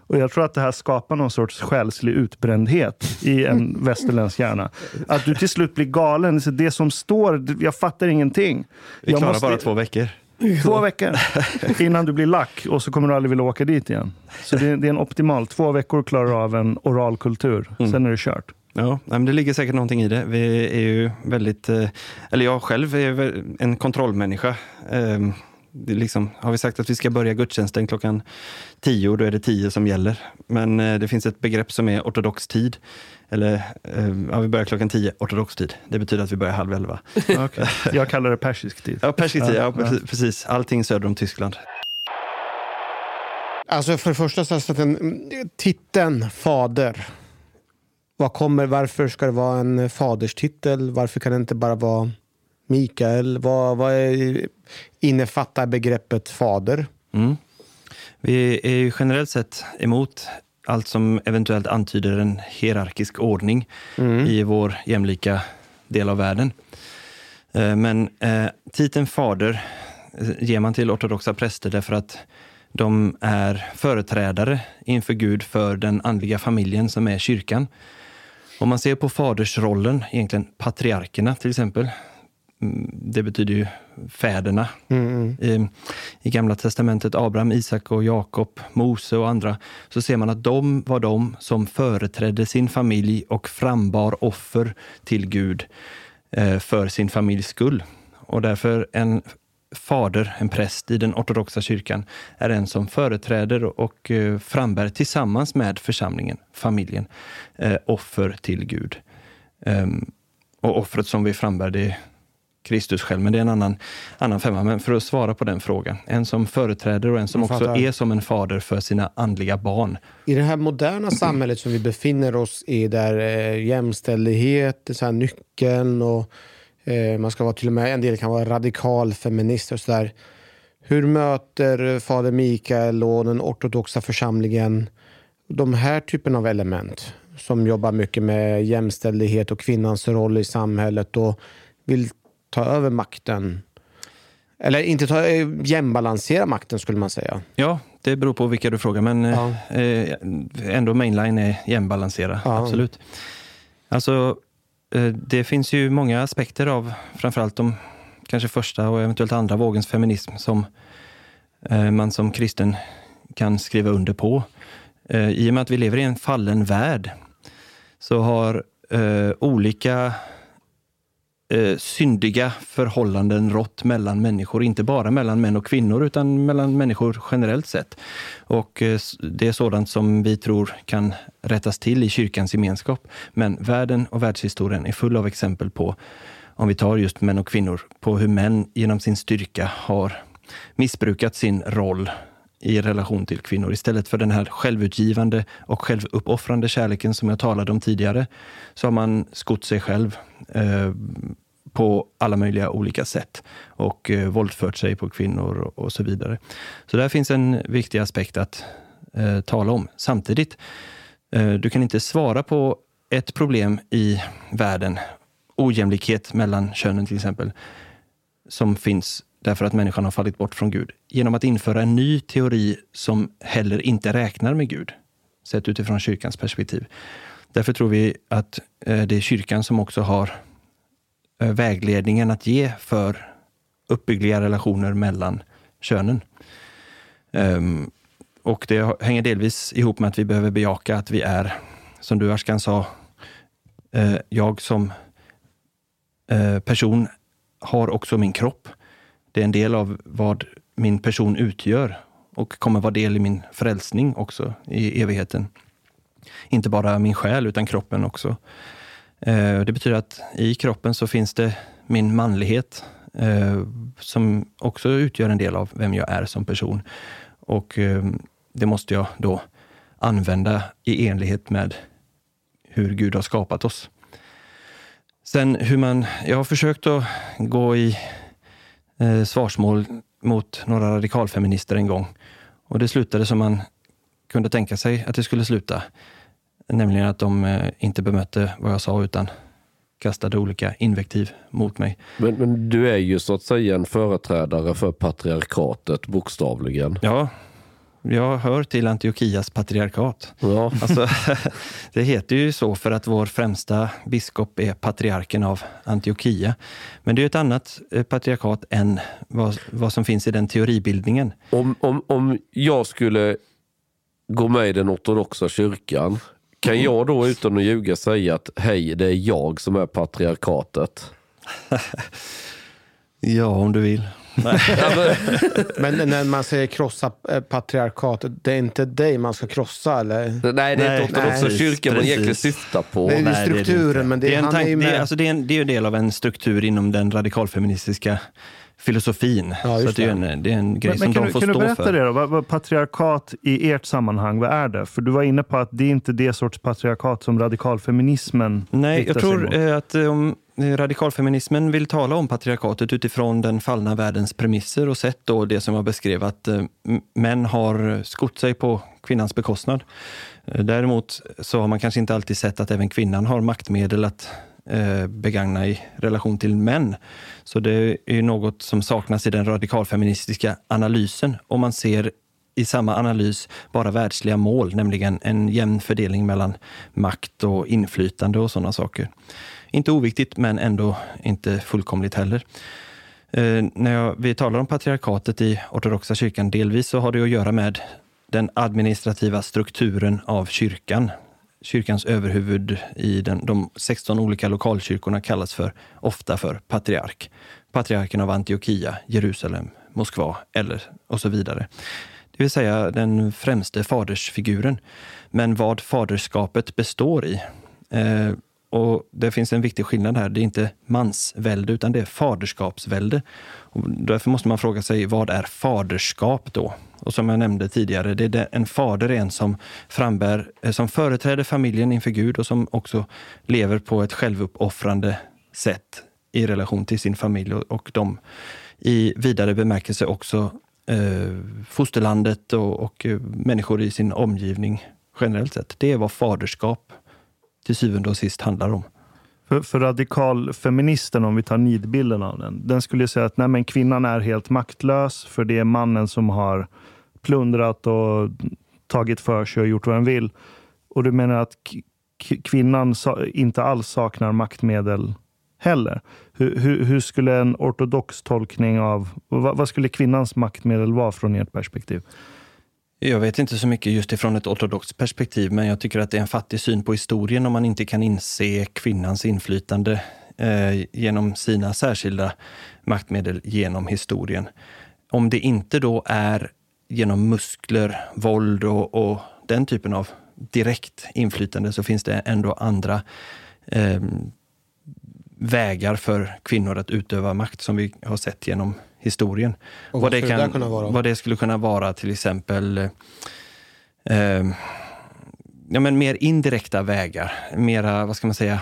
[0.07, 4.69] Och jag tror att det här skapar någon sorts själslig utbrändhet i en västerländsk hjärna.
[5.07, 6.41] Att du till slut blir galen.
[6.51, 8.65] Det som står, jag fattar ingenting.
[9.01, 10.07] Vi Jag klarar måste- bara två veckor.
[10.63, 11.11] Två veckor
[11.79, 14.13] innan du blir lack och så kommer du aldrig vilja åka dit igen.
[14.43, 15.47] Så det, det är en optimal.
[15.47, 17.69] Två veckor klarar du av en oral kultur.
[17.77, 18.51] Sen är det kört.
[18.73, 20.23] Ja, men det ligger säkert någonting i det.
[20.27, 21.89] Vi är ju väldigt, eh,
[22.31, 24.55] eller jag själv är en kontrollmänniska.
[25.87, 28.21] Liksom, har vi sagt att vi ska börja gudstjänsten klockan
[28.79, 30.19] tio, då är det tio som gäller.
[30.47, 32.77] Men eh, det finns ett begrepp som är ortodox tid.
[33.29, 33.53] Eller,
[33.83, 35.73] eh, ja, vi börjar klockan tio, ortodox tid.
[35.89, 36.99] Det betyder att vi börjar halv elva.
[37.37, 37.67] Okej.
[37.93, 38.99] Jag kallar det persisk tid.
[39.01, 39.83] Ja, persisk tid, ja, Ja, ja.
[39.83, 40.45] precis- precis.
[40.45, 41.55] Allting söder om Tyskland.
[43.69, 45.19] Alltså för det första, så att den,
[45.57, 47.07] titeln fader.
[48.17, 50.91] Vad kommer, varför ska det vara en faderstitel?
[50.91, 52.11] Varför kan det inte bara vara
[52.67, 53.37] Mikael?
[53.37, 54.47] Vad, vad är,
[54.99, 56.85] innefattar begreppet fader?
[57.13, 57.37] Mm.
[58.21, 60.27] Vi är ju generellt sett emot
[60.67, 63.69] allt som eventuellt antyder en hierarkisk ordning
[64.27, 65.41] i vår jämlika
[65.87, 66.51] del av världen.
[67.51, 69.63] Eh, Men eh, titeln fader
[70.19, 72.17] eh, ger man till ortodoxa präster därför att
[72.71, 77.67] de är företrädare inför Gud för den andliga familjen som är kyrkan.
[78.59, 81.93] Om man ser på fadersrollen, egentligen patriarkerna till exempel, mm,
[82.91, 83.65] det betyder ju
[84.09, 84.67] fäderna.
[85.39, 85.67] I,
[86.21, 89.57] I Gamla testamentet, Abraham, Isak och Jakob, Mose och andra,
[89.89, 95.27] så ser man att de var de som företrädde sin familj och frambar offer till
[95.29, 95.65] Gud
[96.31, 97.83] eh, för sin familjs skull.
[98.15, 99.21] Och därför en
[99.75, 102.05] fader, en präst i den ortodoxa kyrkan,
[102.37, 107.07] är en som företräder och eh, frambär tillsammans med församlingen, familjen,
[107.55, 109.01] eh, offer till Gud.
[109.65, 110.11] Ehm,
[110.61, 111.97] och offret som vi frambär, det
[112.63, 113.77] Kristus själv, men det är en annan,
[114.17, 114.63] annan femma.
[114.63, 117.91] Men för att svara på den frågan, en som företräder och en som också är
[117.91, 119.97] som en fader för sina andliga barn.
[120.25, 125.05] I det här moderna samhället som vi befinner oss i där eh, jämställdhet är så
[125.05, 126.31] här nyckeln och
[126.83, 130.13] eh, man ska vara till och med, en del kan vara radikal feminist och sådär.
[130.81, 134.89] Hur möter fader Mikael och den ortodoxa församlingen
[135.49, 141.17] de här typen av element som jobbar mycket med jämställdhet och kvinnans roll i samhället
[141.17, 141.39] och
[141.85, 142.09] vill
[142.49, 143.61] ta över makten?
[144.59, 147.41] Eller inte ta, eh, jämbalansera makten skulle man säga.
[147.55, 149.53] Ja, det beror på vilka du frågar, men Ja.
[149.75, 150.13] eh,
[150.77, 152.41] ändå mainline är jämnbalansera.
[152.45, 152.57] Ja.
[152.63, 152.99] Absolut.
[153.89, 154.37] Alltså,
[154.95, 157.75] eh, det finns ju många aspekter av framförallt de
[158.27, 160.65] kanske första och eventuellt andra vågens feminism som
[161.69, 162.75] eh, man som kristen
[163.35, 164.43] kan skriva under på.
[165.09, 167.11] Eh, I och med att vi lever i en fallen värld
[167.99, 170.13] så har eh, olika
[171.49, 177.23] eh, syndiga förhållanden rått mellan människor, inte bara mellan män och kvinnor utan mellan människor
[177.31, 177.97] generellt sett.
[178.39, 183.07] Och eh, det är sådant som vi tror kan rättas till i kyrkans gemenskap.
[183.33, 185.95] Men världen och världshistorien är full av exempel på,
[186.55, 190.13] om vi tar just män och kvinnor, på hur män genom sin styrka har
[190.75, 192.09] missbrukat sin roll
[192.59, 193.73] i relation till kvinnor.
[193.73, 198.27] Istället för den här självutgivande och självuppoffrande kärleken som jag talade om tidigare,
[198.73, 200.17] så har man skott sig själv
[200.49, 200.91] eh,
[201.73, 206.37] på alla möjliga olika sätt och eh, våldfört sig på kvinnor och, och så vidare.
[206.85, 208.63] Så där finns en viktig aspekt att
[209.13, 209.87] eh, tala om.
[209.97, 210.57] Samtidigt,
[211.31, 212.77] eh, du kan inte svara på
[213.09, 214.99] ett problem i världen,
[215.55, 217.51] ojämlikhet mellan könen till exempel,
[218.49, 222.19] som finns därför att människan har fallit bort från Gud, genom att införa en ny
[222.19, 224.91] teori som heller inte räknar med Gud,
[225.43, 226.85] sett utifrån kyrkans perspektiv.
[227.53, 230.31] Därför tror vi att eh, det är kyrkan som också har
[231.41, 233.33] eh, vägledningen att ge för
[233.89, 235.43] uppbyggliga relationer mellan
[235.81, 236.21] könen.
[237.31, 237.91] Ehm,
[238.43, 241.53] och det hänger delvis ihop med att vi behöver bejaka att vi är,
[241.99, 242.85] som du Ashkan sa,
[243.91, 244.93] eh, jag som
[246.65, 247.07] person
[247.59, 248.67] har också min kropp.
[249.37, 250.43] Det är en del av vad
[250.75, 251.97] min person utgör
[252.35, 255.47] och kommer vara del i min frälsning också i evigheten.
[256.49, 258.35] Inte bara min själ, utan kroppen också.
[259.19, 261.57] Eh, det betyder att i kroppen så finns det
[261.87, 262.83] min manlighet
[263.13, 263.61] eh,
[263.99, 266.81] som också utgör en del av vem jag är som person.
[267.39, 268.05] Och eh,
[268.53, 269.41] det måste jag då
[269.99, 271.75] använda i enlighet med
[272.69, 273.89] hur Gud har skapat oss.
[275.23, 277.03] Sen hur man, jag har försökt att
[277.37, 277.97] gå i
[278.99, 279.85] eh, svarsmål
[280.21, 282.07] mot några radikalfeminister en gång.
[282.67, 283.61] Och det slutade som man
[284.27, 285.83] kunde tänka sig att det skulle sluta.
[286.69, 289.29] Nämligen att de eh, inte bemötte vad jag sa utan
[289.99, 291.97] kastade olika invektiv mot mig.
[292.17, 296.99] Men, men du är ju så att säga en företrädare för patriarkatet bokstavligen.
[297.01, 297.29] Ja,
[298.09, 300.33] jag hör till Antiochias patriarkat.
[300.39, 300.71] Ja.
[300.81, 301.07] Alltså,
[301.93, 306.55] det heter ju så för att vår främsta biskop är patriarken av Antiochia.
[307.03, 311.33] Men det är ett annat eh, patriarkat än vad, vad som finns i den teoribildningen.
[311.49, 313.37] Om, om, om jag skulle
[314.27, 316.19] gå med i den ortodoxa kyrkan,
[316.59, 321.11] kan jag då utan att ljuga säga att hej, det är jag som är patriarkatet?
[323.19, 324.01] Ja, om du vill.
[325.77, 330.53] Men när man säger krossa eh, patriarkatet, det är inte dig man ska krossa eller?
[330.53, 333.07] Nej, det är inte ortodoxa kyrkan man egentligen syftar på.
[333.09, 334.69] Det är ju Nej, det är strukturen, men det, det är en han är tanke,
[334.69, 334.95] ju det, med.
[334.95, 338.19] är, alltså det, är en, det är en del av en struktur inom den radikalfeministiska
[338.79, 339.55] filosofin.
[339.63, 341.33] Ja, så det, är en, det är en grej Men, men som kan, de du,
[341.33, 341.93] får kan du berätta för.
[341.93, 342.11] det då?
[342.11, 344.85] Vad, vad patriarkat i ert sammanhang, vad är det?
[344.85, 349.03] För du var inne på att det är inte det sorts patriarkat som radikalfeminismen Nej,
[349.07, 349.53] jag sig tror mot.
[349.53, 354.89] eh, att eh, om Eh, radikalfeminismen vill tala om patriarkatet utifrån den fallna världens premisser
[354.89, 356.63] och sett då det som jag beskrev att eh,
[357.15, 359.83] män har skott sig på kvinnans bekostnad.
[360.45, 364.29] Eh, däremot så har man kanske inte alltid sett att även kvinnan har maktmedel att
[365.09, 366.95] begagna i relation till män.
[367.43, 371.35] Så det är något som saknas i den radikalfeministiska analysen.
[371.47, 372.11] Om man ser
[372.55, 376.53] i samma analys bara världsliga mål, nämligen en jämn fördelning mellan
[376.93, 379.09] makt och inflytande och sådana saker.
[379.77, 382.45] Inte oviktigt, men ändå inte fullkomligt heller.
[383.31, 387.29] Eh, när jag, vi talar om patriarkatet i ortodoxa kyrkan, delvis så har det att
[387.29, 387.79] göra med
[388.31, 391.11] den administrativa strukturen av kyrkan.
[391.61, 397.31] Kyrkans överhuvud i den, de 16 olika lokalkyrkorna kallas för, ofta för patriark.
[397.71, 401.67] Patriarken av Antiochia, Jerusalem, Moskva eller och så vidare.
[402.31, 404.79] Det vill säga den främste fadersfiguren.
[405.29, 407.41] Men vad faderskapet består i.
[407.89, 408.31] Eh,
[408.69, 410.29] och Det finns en viktig skillnad här.
[410.29, 413.21] Det är inte mansvälde, utan det är faderskapsvälde.
[413.47, 416.73] Och därför måste man fråga sig, vad är faderskap då?
[416.99, 419.57] Och som jag nämnde tidigare, det är det, en fader är en som
[419.89, 423.05] frambär, eh, som företräder familjen inför Gud och som också
[423.45, 425.17] lever på ett självuppoffrande
[425.53, 428.19] sätt i relation till sin familj och, och de
[428.79, 430.51] i vidare bemärkelse också
[430.89, 431.37] eh,
[431.69, 434.83] fosterlandet och, och eh, människor i sin omgivning
[435.21, 435.75] generellt sett.
[435.77, 436.93] Det är vad faderskap
[437.67, 438.83] till syvende och sist handlar om.
[439.47, 443.63] För, för radikalfeministen, om vi tar nidbilden av den, den skulle säga att nej, men
[443.63, 446.67] kvinnan är helt maktlös för det är mannen som har
[447.21, 448.29] plundrat och
[448.87, 450.29] tagit för sig och gjort vad den vill.
[450.89, 451.51] Och du menar att
[452.43, 455.13] kvinnan sa, inte alls saknar maktmedel
[455.57, 456.01] heller?
[456.33, 461.35] Hur, hur, hur skulle en ortodox tolkning av, vad, vad skulle kvinnans maktmedel vara från
[461.35, 462.01] ert perspektiv?
[462.99, 466.17] Jag vet inte så mycket just ifrån ett ortodoxt perspektiv, men jag tycker att det
[466.17, 470.03] är en fattig syn på historien om man inte kan inse kvinnans inflytande
[470.37, 472.33] eh, genom sina särskilda
[472.83, 474.49] maktmedel genom historien.
[475.11, 476.51] Om det inte då är
[476.89, 483.01] genom muskler, våld och, och den typen av direkt inflytande så finns det ändå andra
[483.65, 484.01] eh,
[485.39, 488.73] vägar för kvinnor att utöva makt som vi har sett genom
[489.07, 489.55] historien.
[489.91, 490.87] Och vad skulle det där kunna vara?
[490.89, 494.45] Vad det skulle kunna vara till exempel eh,
[495.69, 498.59] ja, men mer indirekta vägar, mera, vad ska man säga,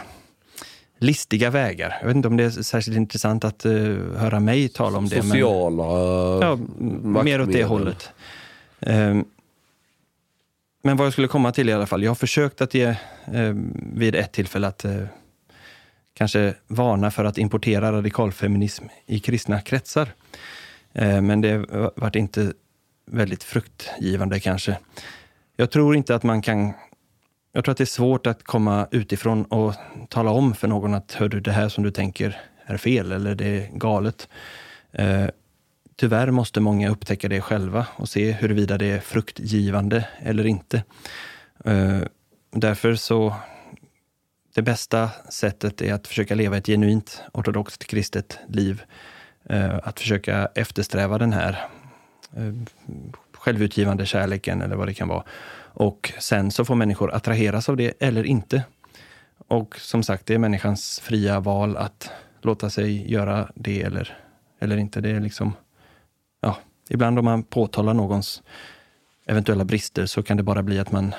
[1.00, 1.98] listiga vägar.
[2.02, 3.72] Jag vet inte om det är särskilt intressant att eh,
[4.18, 5.16] höra mig tala om det.
[5.16, 5.84] men- Sociala
[6.41, 6.58] Ja,
[7.24, 8.10] mer åt det hållet.
[8.80, 9.26] Ehm,
[10.84, 12.96] Men vad jag skulle komma till i alla fall, jag har försökt att ge
[13.34, 15.02] ehm, vid ett tillfälle att eh,
[16.18, 20.09] kanske varna för att importera radikalfeminism i kristna kretsar.
[20.93, 21.57] Eh, men det
[21.95, 22.53] varit inte
[23.11, 24.78] väldigt fruktgivande kanske.
[25.55, 26.74] Jag tror inte att man kan...
[27.51, 29.74] Jag tror att det är svårt att komma utifrån och
[30.09, 33.36] tala om för någon att hör du, det här som du tänker är fel eller
[33.36, 34.30] det är galet.
[34.91, 35.26] Eh,
[35.95, 40.84] tyvärr måste många upptäcka det själva och se huruvida det är fruktgivande eller inte.
[41.66, 41.99] Eh,
[42.51, 43.36] därför så,
[44.56, 48.84] det bästa sättet är att försöka leva ett genuint ortodoxt kristet liv.
[49.49, 51.68] Eh, att försöka eftersträva den här
[52.36, 52.53] eh,
[53.34, 55.24] självutgivande kärleken eller vad det kan vara.
[55.58, 58.64] Och sen så får människor attraheras av det eller inte.
[59.47, 64.18] Och som sagt, det är människans fria val att låta sig göra det eller,
[64.60, 65.01] eller inte.
[65.01, 65.53] Det är liksom,
[66.41, 66.58] ja,
[66.89, 68.43] ibland om man påtalar någons
[69.26, 71.14] eventuella brister så kan det bara bli att man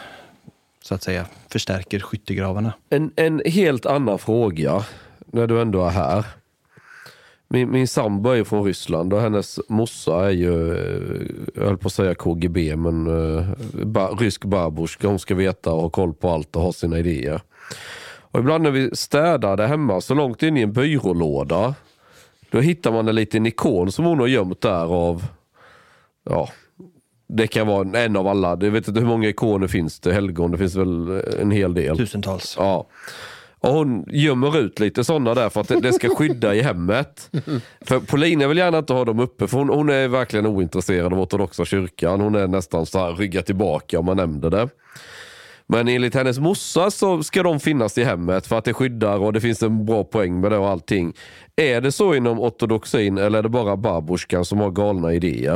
[0.86, 2.72] så att säga förstärker skyttegravarna.
[2.90, 4.84] En, en helt annan fråga,
[5.26, 6.26] när du ändå är här.
[7.48, 11.78] Min, min sambo är ju från Ryssland och hennes morsa är ju, eh, jag höll
[11.78, 13.44] på att säga KGB, men uh,
[13.84, 15.08] ba, rysk babusjka.
[15.08, 17.40] Hon ska veta och ha koll på allt och ha sina idéer.
[18.18, 21.74] Och ibland när vi städade hemma, så långt in i en byrålåda,
[22.50, 25.24] då hittar man en liten ikon som hon har gömt där av,
[26.24, 26.48] ja,
[27.28, 28.48] det kan vara en av alla.
[28.48, 31.96] Jag vet inte hur många ikoner finns det, helgon, det finns väl en hel del.
[31.96, 32.54] Tusentals.
[32.58, 32.86] Ja.
[33.60, 37.30] Och hon gömmer ut lite sådana där för att det, det ska skydda i hemmet.
[37.80, 41.20] För Paulina vill gärna inte ha dem uppe för hon, hon är verkligen ointresserad av
[41.20, 42.20] ortodoxa kyrkan.
[42.20, 44.68] Hon är nästan så här rygga tillbaka om man nämnde det.
[45.68, 49.32] Men enligt hennes morsa så ska de finnas i hemmet för att det skyddar och
[49.32, 51.14] det finns en bra poäng med det och allting.
[51.56, 55.55] Är det så inom ortodoxin eller är det bara babusjkan som har galna idéer?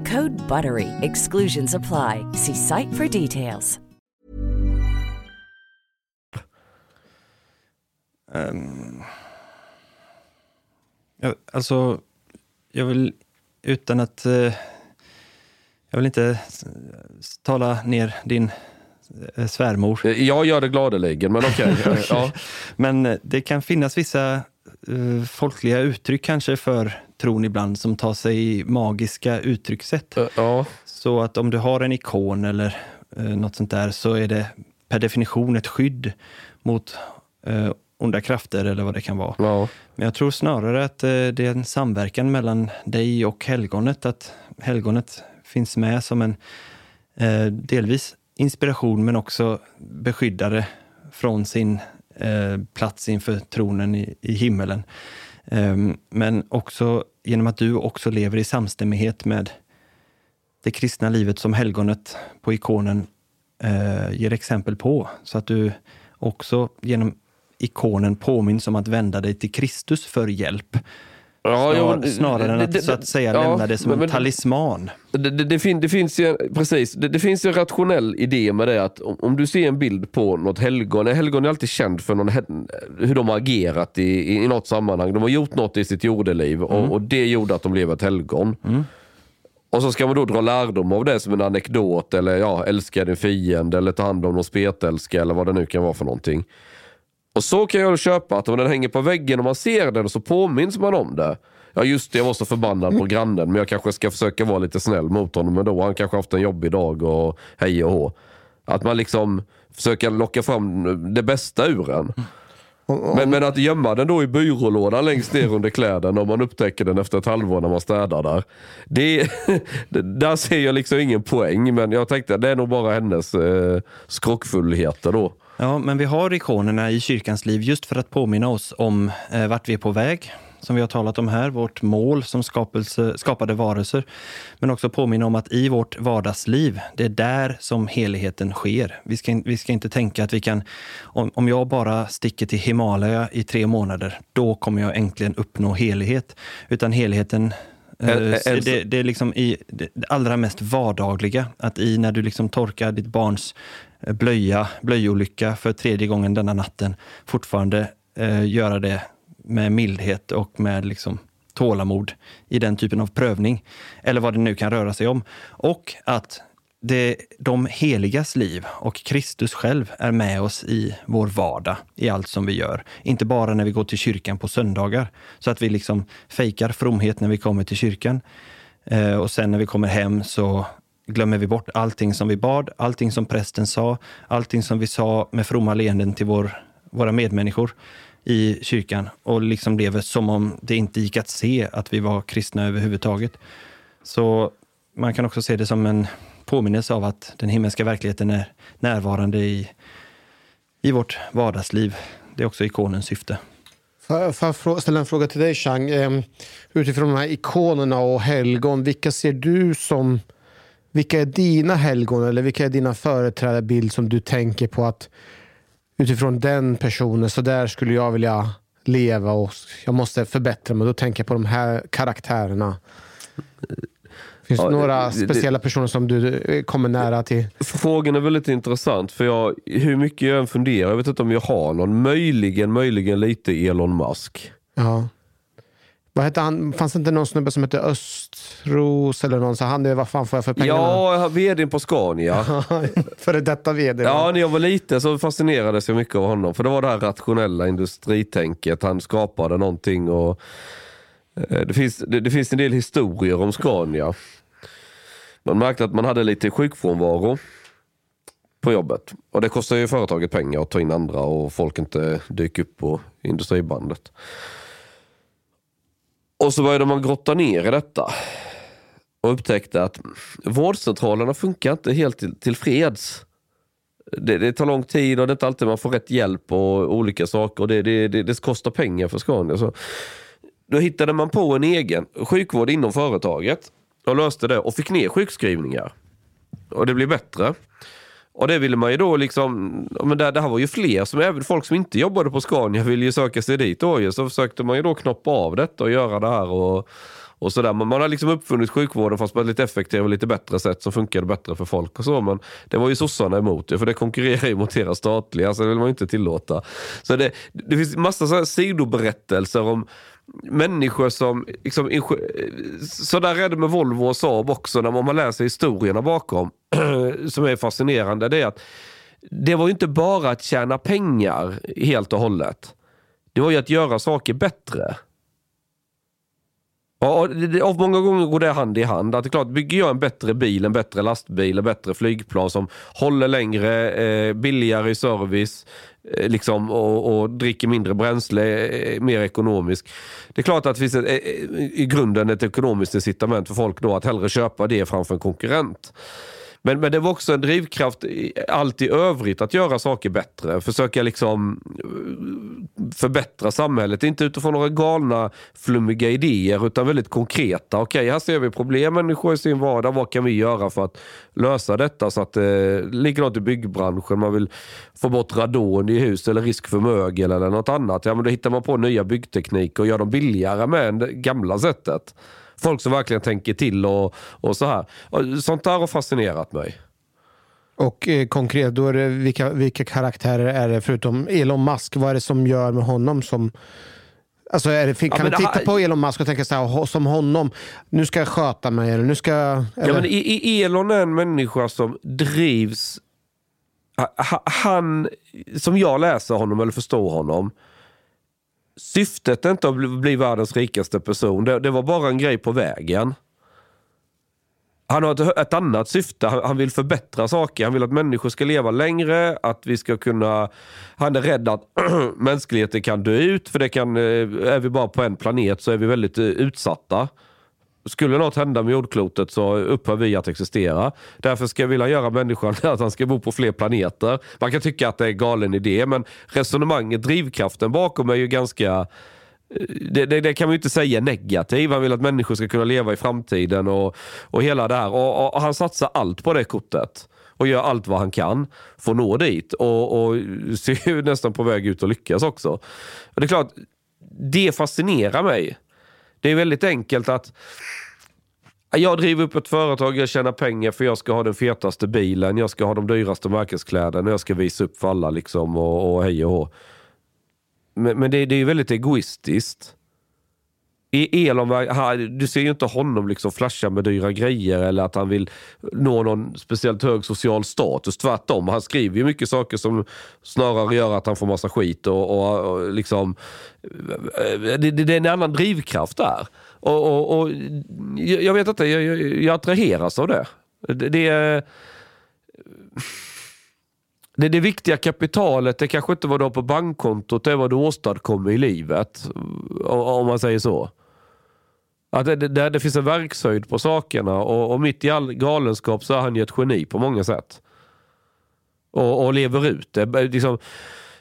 [0.00, 0.88] Code BUTTERY.
[1.02, 2.24] Exclusions apply.
[2.32, 3.80] See site for details.
[8.32, 9.02] Um,
[11.20, 12.00] jag, alltså,
[12.72, 13.12] jag vill
[13.62, 14.26] utan att...
[14.26, 14.52] Uh,
[15.90, 16.38] jag vill inte
[17.42, 18.50] tala ner din
[19.38, 20.00] uh, svärmor.
[20.06, 21.72] Jag gör det gladeligen, men okej.
[21.72, 21.92] Okay.
[21.92, 22.04] okay.
[22.08, 22.32] ja.
[22.76, 24.40] Men det kan finnas vissa
[24.88, 30.18] uh, folkliga uttryck kanske för tron ibland som tar sig magiska uttryckssätt.
[30.36, 30.66] Ja.
[30.84, 32.76] Så att om du har en ikon eller
[33.16, 34.46] eh, något sånt där så är det
[34.88, 36.12] per definition ett skydd
[36.62, 36.96] mot
[37.46, 39.34] eh, onda krafter eller vad det kan vara.
[39.38, 39.68] Ja.
[39.94, 44.06] Men jag tror snarare att eh, det är en samverkan mellan dig och helgonet.
[44.06, 46.36] Att helgonet finns med som en
[47.16, 50.66] eh, delvis inspiration men också beskyddare
[51.12, 51.80] från sin eh,
[52.20, 54.82] Eh, plats inför tronen i, i himmelen.
[55.44, 59.50] Ehm, men också genom att du också lever i samstämmighet med
[60.64, 63.06] det kristna livet som helgonet på ikonen
[63.62, 65.08] eh, ger exempel på.
[65.24, 65.72] Så att du
[66.18, 67.14] också genom
[67.58, 70.76] ikonen påminns om att vända dig till Kristus för hjälp.
[71.42, 74.02] Ja, Snar, jo, snarare än att det- så att säga ja, lämna det som men-
[74.02, 74.90] en talisman.
[75.10, 78.84] Det, det, fin, det finns ju, precis, det, finns ju en rationell idé med det
[78.84, 82.14] att om, om du ser en bild på något helgon, helgon är alltid känd för
[82.14, 82.28] någon,
[82.98, 85.12] hur de har agerat i, i, i något sammanhang.
[85.12, 88.02] De har gjort något i sitt jordeliv och, och det gjorde att de blev ett
[88.02, 88.56] helgon.
[89.70, 93.04] Och så ska man då dra lärdom av det som en anekdot eller ja, älska
[93.04, 96.04] din fiende eller ta hand om någon spetälska eller vad det nu kan vara för
[96.04, 96.44] någonting.
[97.34, 100.08] Och så kan jag köpa att om den hänger på väggen och man ser den
[100.08, 101.38] så påminns man om det.
[101.72, 104.58] Ja just det, jag var så förbannad på grannen men jag kanske ska försöka vara
[104.58, 105.82] lite snäll mot honom ändå.
[105.82, 108.12] Han kanske haft en jobbig dag och hej och hå.
[108.64, 109.42] Att man liksom
[109.74, 112.12] försöker locka fram det bästa ur en.
[113.16, 116.84] Men, men att gömma den då i byrålådan längst ner under kläderna om man upptäcker
[116.84, 118.44] den efter ett halvår när man städar där.
[118.84, 119.30] Det,
[120.02, 123.80] där ser jag liksom ingen poäng, men jag tänkte det är nog bara hennes eh,
[124.06, 125.32] skrockfullheter då.
[125.62, 129.46] Ja, men vi har ikonerna i kyrkans liv just för att påminna oss om eh,
[129.46, 133.18] vart vi är på väg, som vi har talat om här, vårt mål som skapelse,
[133.18, 134.04] skapade varelser.
[134.58, 139.00] Men också påminna om att i vårt vardagsliv, det är där som heligheten sker.
[139.04, 140.62] Vi ska, vi ska inte tänka att vi kan,
[141.02, 145.74] om, om jag bara sticker till Himalaya i tre månader, då kommer jag äntligen uppnå
[145.74, 146.36] helighet.
[146.68, 151.46] Utan heligheten En- Eh, det, det är liksom i det allra mest vardagliga.
[151.58, 153.54] Att i när du liksom torkar ditt barns
[154.06, 156.96] blöja, blöjolycka för tredje gången denna natten,
[157.26, 159.02] fortfarande eh, göra det
[159.44, 161.18] med mildhet och med liksom
[161.54, 162.12] tålamod
[162.48, 163.64] i den typen av prövning.
[164.02, 165.22] Eller vad det nu kan röra sig om.
[165.42, 166.40] Och att
[166.82, 172.28] det, de heligas liv och Kristus själv är med oss i vår vardag, i allt
[172.28, 172.84] som vi gör.
[173.02, 177.20] Inte bara när vi går till kyrkan på söndagar, så att vi liksom fejkar fromhet
[177.20, 178.20] när vi kommer till kyrkan.
[178.84, 180.66] Eh, och sen när vi kommer hem så
[181.14, 183.98] glömmer vi bort allting som vi bad, allting som prästen sa,
[184.28, 187.74] allting som vi sa med fromma leenden till vår, våra medmänniskor
[188.24, 192.22] i kyrkan och liksom lever som om det inte gick att se att vi var
[192.22, 193.32] kristna överhuvudtaget.
[194.02, 194.50] Så
[194.96, 196.06] man kan också se det som en
[196.44, 199.70] påminnelse av att den himmelska verkligheten är närvarande i,
[200.82, 201.94] i vårt vardagsliv.
[202.36, 203.38] Det är också ikonens syfte.
[204.00, 205.90] Får jag- ställa en fråga till dig, Chang?
[205.90, 206.22] Ehm,
[206.72, 210.20] utifrån de här ikonerna och helgon, vilka ser du som...
[210.92, 215.08] Vilka är dina helgon eller vilka är dina företrädarbild som du tänker på att
[215.98, 218.50] utifrån den personen, så där skulle jag vilja
[218.84, 219.50] leva och
[219.86, 220.86] jag måste förbättra mig.
[220.86, 222.76] Då tänker jag på de här karaktärerna.
[224.44, 227.46] Finns det Ja, några det- det- speciella personer som du eh, kommer nära till?
[227.60, 231.30] Frågan är väldigt intressant för jag, hur mycket jag än funderar, jag vet inte om
[231.30, 234.52] jag har någon, möjligen, möjligen lite Elon Musk.
[234.74, 235.08] Ja.
[236.12, 236.72] Vad hette han?
[236.72, 239.56] Fanns det inte någon snubbe som hette Östros eller någon?
[239.56, 240.80] Så han är vad fan får jag för pengarna?
[240.80, 242.44] Ja, vdn på Scania.
[243.16, 244.02] Före detta vd.
[244.02, 246.54] Ja, när jag var liten så fascinerades jag mycket av honom.
[246.54, 248.82] För det var det här rationella industritänket.
[248.82, 250.40] Han skapade någonting och
[251.36, 254.14] eh, det finns, det, det finns en del historier om Scania.
[255.42, 257.38] Man märkte att man hade lite sjukfrånvaro
[258.60, 259.12] på jobbet.
[259.30, 262.76] Och det kostar ju företaget pengar att ta in andra och folk inte dyker upp
[262.76, 264.12] på industribandet.
[266.44, 268.10] Och så började man grotta ner i detta.
[269.22, 270.00] Och upptäckte att
[270.44, 273.24] vårdcentralerna funkar inte helt till, tillfreds.
[274.12, 276.94] Det, det tar lång tid och det är inte alltid man får rätt hjälp och
[276.94, 277.62] olika saker.
[277.62, 279.56] Och det, det, det, det kostar pengar för Scania.
[279.56, 279.72] Så
[280.70, 283.72] då hittade man på en egen sjukvård inom företaget
[284.06, 285.92] och löste det och fick ner sjukskrivningar.
[286.70, 287.54] Och det blev bättre.
[288.32, 289.72] Och det ville man ju då liksom,
[290.04, 292.82] men det, det här var ju fler, som även folk som inte jobbade på Scania
[292.82, 294.12] ville ju söka sig dit då ju.
[294.12, 296.88] Så försökte man ju då knoppa av detta och göra det här och,
[297.38, 297.72] och sådär.
[297.72, 300.82] Men man har liksom uppfunnit sjukvården fast på ett lite effektivare och lite bättre sätt
[300.82, 302.20] som funkade bättre för folk och så.
[302.20, 305.62] Men det var ju sossarna emot det, för det konkurrerar ju mot era statliga, så
[305.62, 306.62] det vill man ju inte tillåta.
[307.02, 309.86] Så det, det finns massa så här sidoberättelser om
[310.42, 311.90] människor som, liksom,
[312.80, 316.50] så där är det med Volvo och Saab också, när man läser historierna bakom,
[317.28, 318.60] som är fascinerande, det är att
[319.30, 322.74] det var ju inte bara att tjäna pengar helt och hållet.
[323.32, 324.96] Det var ju att göra saker bättre.
[327.02, 329.14] Ja, och det- det- och många gånger går det hand i hand.
[329.14, 332.50] Att det är klart, bygger jag en bättre bil, en bättre lastbil, en bättre flygplan
[332.50, 335.66] som håller längre, eh, billigare i service
[336.16, 339.88] eh, liksom, och, och dricker mindre bränsle, eh, mer ekonomisk.
[340.28, 343.54] Det är klart att det finns ett, eh, eh i grunden ett ekonomiskt incitament för
[343.54, 345.92] folk då att hellre köpa det framför en konkurrent.
[346.62, 350.60] Men, men det var också en drivkraft i allt i övrigt att göra saker bättre.
[350.60, 354.02] Försöka liksom eh, förbättra samhället.
[354.02, 357.78] Inte utifrån några galna flummiga idéer utan väldigt konkreta.
[357.78, 359.92] Okej, här ser vi problem människor i sin vardag.
[359.92, 360.98] Vad kan vi göra för att
[361.34, 364.18] lösa detta så att eh, likadant i byggbranschen.
[364.18, 364.50] Man vill
[364.94, 368.04] få bort radon i hus eller risk för mögel eller något annat.
[368.04, 371.58] Ja, men då hittar man på nya byggtekniker och gör dem billigare med det gamla
[371.58, 372.14] sättet.
[372.62, 374.86] Folk som verkligen tänker till och, och så här.
[375.10, 376.76] Och Sånt där har fascinerat mig.
[377.76, 381.96] Och eh, konkret, då är det, vilka, vilka karaktärer är det förutom Elon Musk?
[381.96, 383.52] Vad är det som gör med honom som...
[384.52, 386.86] Alltså det, kan Ja, det titta här- på Elon Musk och tänka så här, "Ho-
[386.86, 387.50] som honom,
[387.88, 389.64] nu ska jag sköta mig eller nu ska jag...
[389.76, 392.98] Ja, eller- men Elon är en människa som drivs...
[393.96, 395.08] ha- ha- Han,
[395.58, 397.50] som jag läser honom eller förstår honom,
[398.76, 401.44] syftet är inte att bli, bli världens rikaste person.
[401.44, 403.14] Det, det var bara en grej på vägen.
[404.88, 406.26] han har ett, ett annat syfte.
[406.26, 407.64] Han, han vill förbättra saker.
[407.64, 409.38] Han vill att människor ska leva längre.
[409.42, 410.48] Att vi ska kunna...
[410.96, 411.62] Han är rädd att
[412.16, 413.48] mänskligheten kan dö ut.
[413.48, 416.24] För det kan, eh, är vi bara på en planet så är vi väldigt eh,
[416.24, 417.08] utsatta.
[417.90, 420.92] Skulle något hända med jordklotet så upphör vi att existera.
[421.18, 424.18] Därför ska vilja göra människan att han ska bo på fler planeter.
[424.38, 428.26] Man kan tycka att det är en galen idé, men resonemanget, drivkraften bakom är ju
[428.26, 428.86] ganska
[429.54, 431.70] eh, det, det, det, kan man ju inte säga negativ.
[431.70, 434.90] Han vill att människor ska kunna leva i framtiden och, och hela det här.
[434.90, 438.46] Och, och, och han satsar allt på det kortet och gör allt vad han kan
[438.78, 439.52] för att nå dit.
[439.52, 440.16] Och, och
[440.58, 442.48] ser ju nästan på väg ut att lyckas också.
[443.14, 443.52] Och det är klart,
[444.18, 445.56] det fascinerar mig.
[446.20, 447.32] Det är väldigt enkelt att
[448.76, 452.38] jag driver upp ett företag, jag tjänar pengar för jag ska ha den fetaste bilen,
[452.38, 456.04] jag ska ha de dyraste märkeskläderna, jag ska visa upp för alla liksom och, och
[456.04, 456.48] hej och hå.
[457.74, 459.74] Men, men det, det är väldigt egoistiskt.
[460.92, 461.48] I Elon,
[462.18, 465.30] du ser ju inte honom liksom flasha med dyra grejer eller att han vill
[465.72, 467.96] nå någon speciellt hög social status.
[467.96, 469.84] Tvärtom, han skriver ju mycket saker som
[470.22, 471.86] snarare gör att han får massa skit.
[471.86, 473.16] Och, och, och liksom,
[474.58, 476.26] det, det, är en annan drivkraft där.
[476.60, 477.30] Och, och, och
[477.96, 480.26] jag vet inte, jag, jag, jag attraheras av det.
[480.68, 481.42] Det, det är
[484.16, 487.50] det, det viktiga kapitalet det kanske inte vad du har på bankkontot, det är vad
[487.50, 489.10] du åstadkommer i livet.
[489.64, 490.70] Om man säger så.
[491.90, 495.84] Att det, det, det finns en verkshöjd på sakerna och, och mitt i all galenskap
[495.84, 497.42] så är han ju ett geni på många sätt.
[498.70, 500.02] Och, och lever ut det.
[500.02, 500.38] Liksom,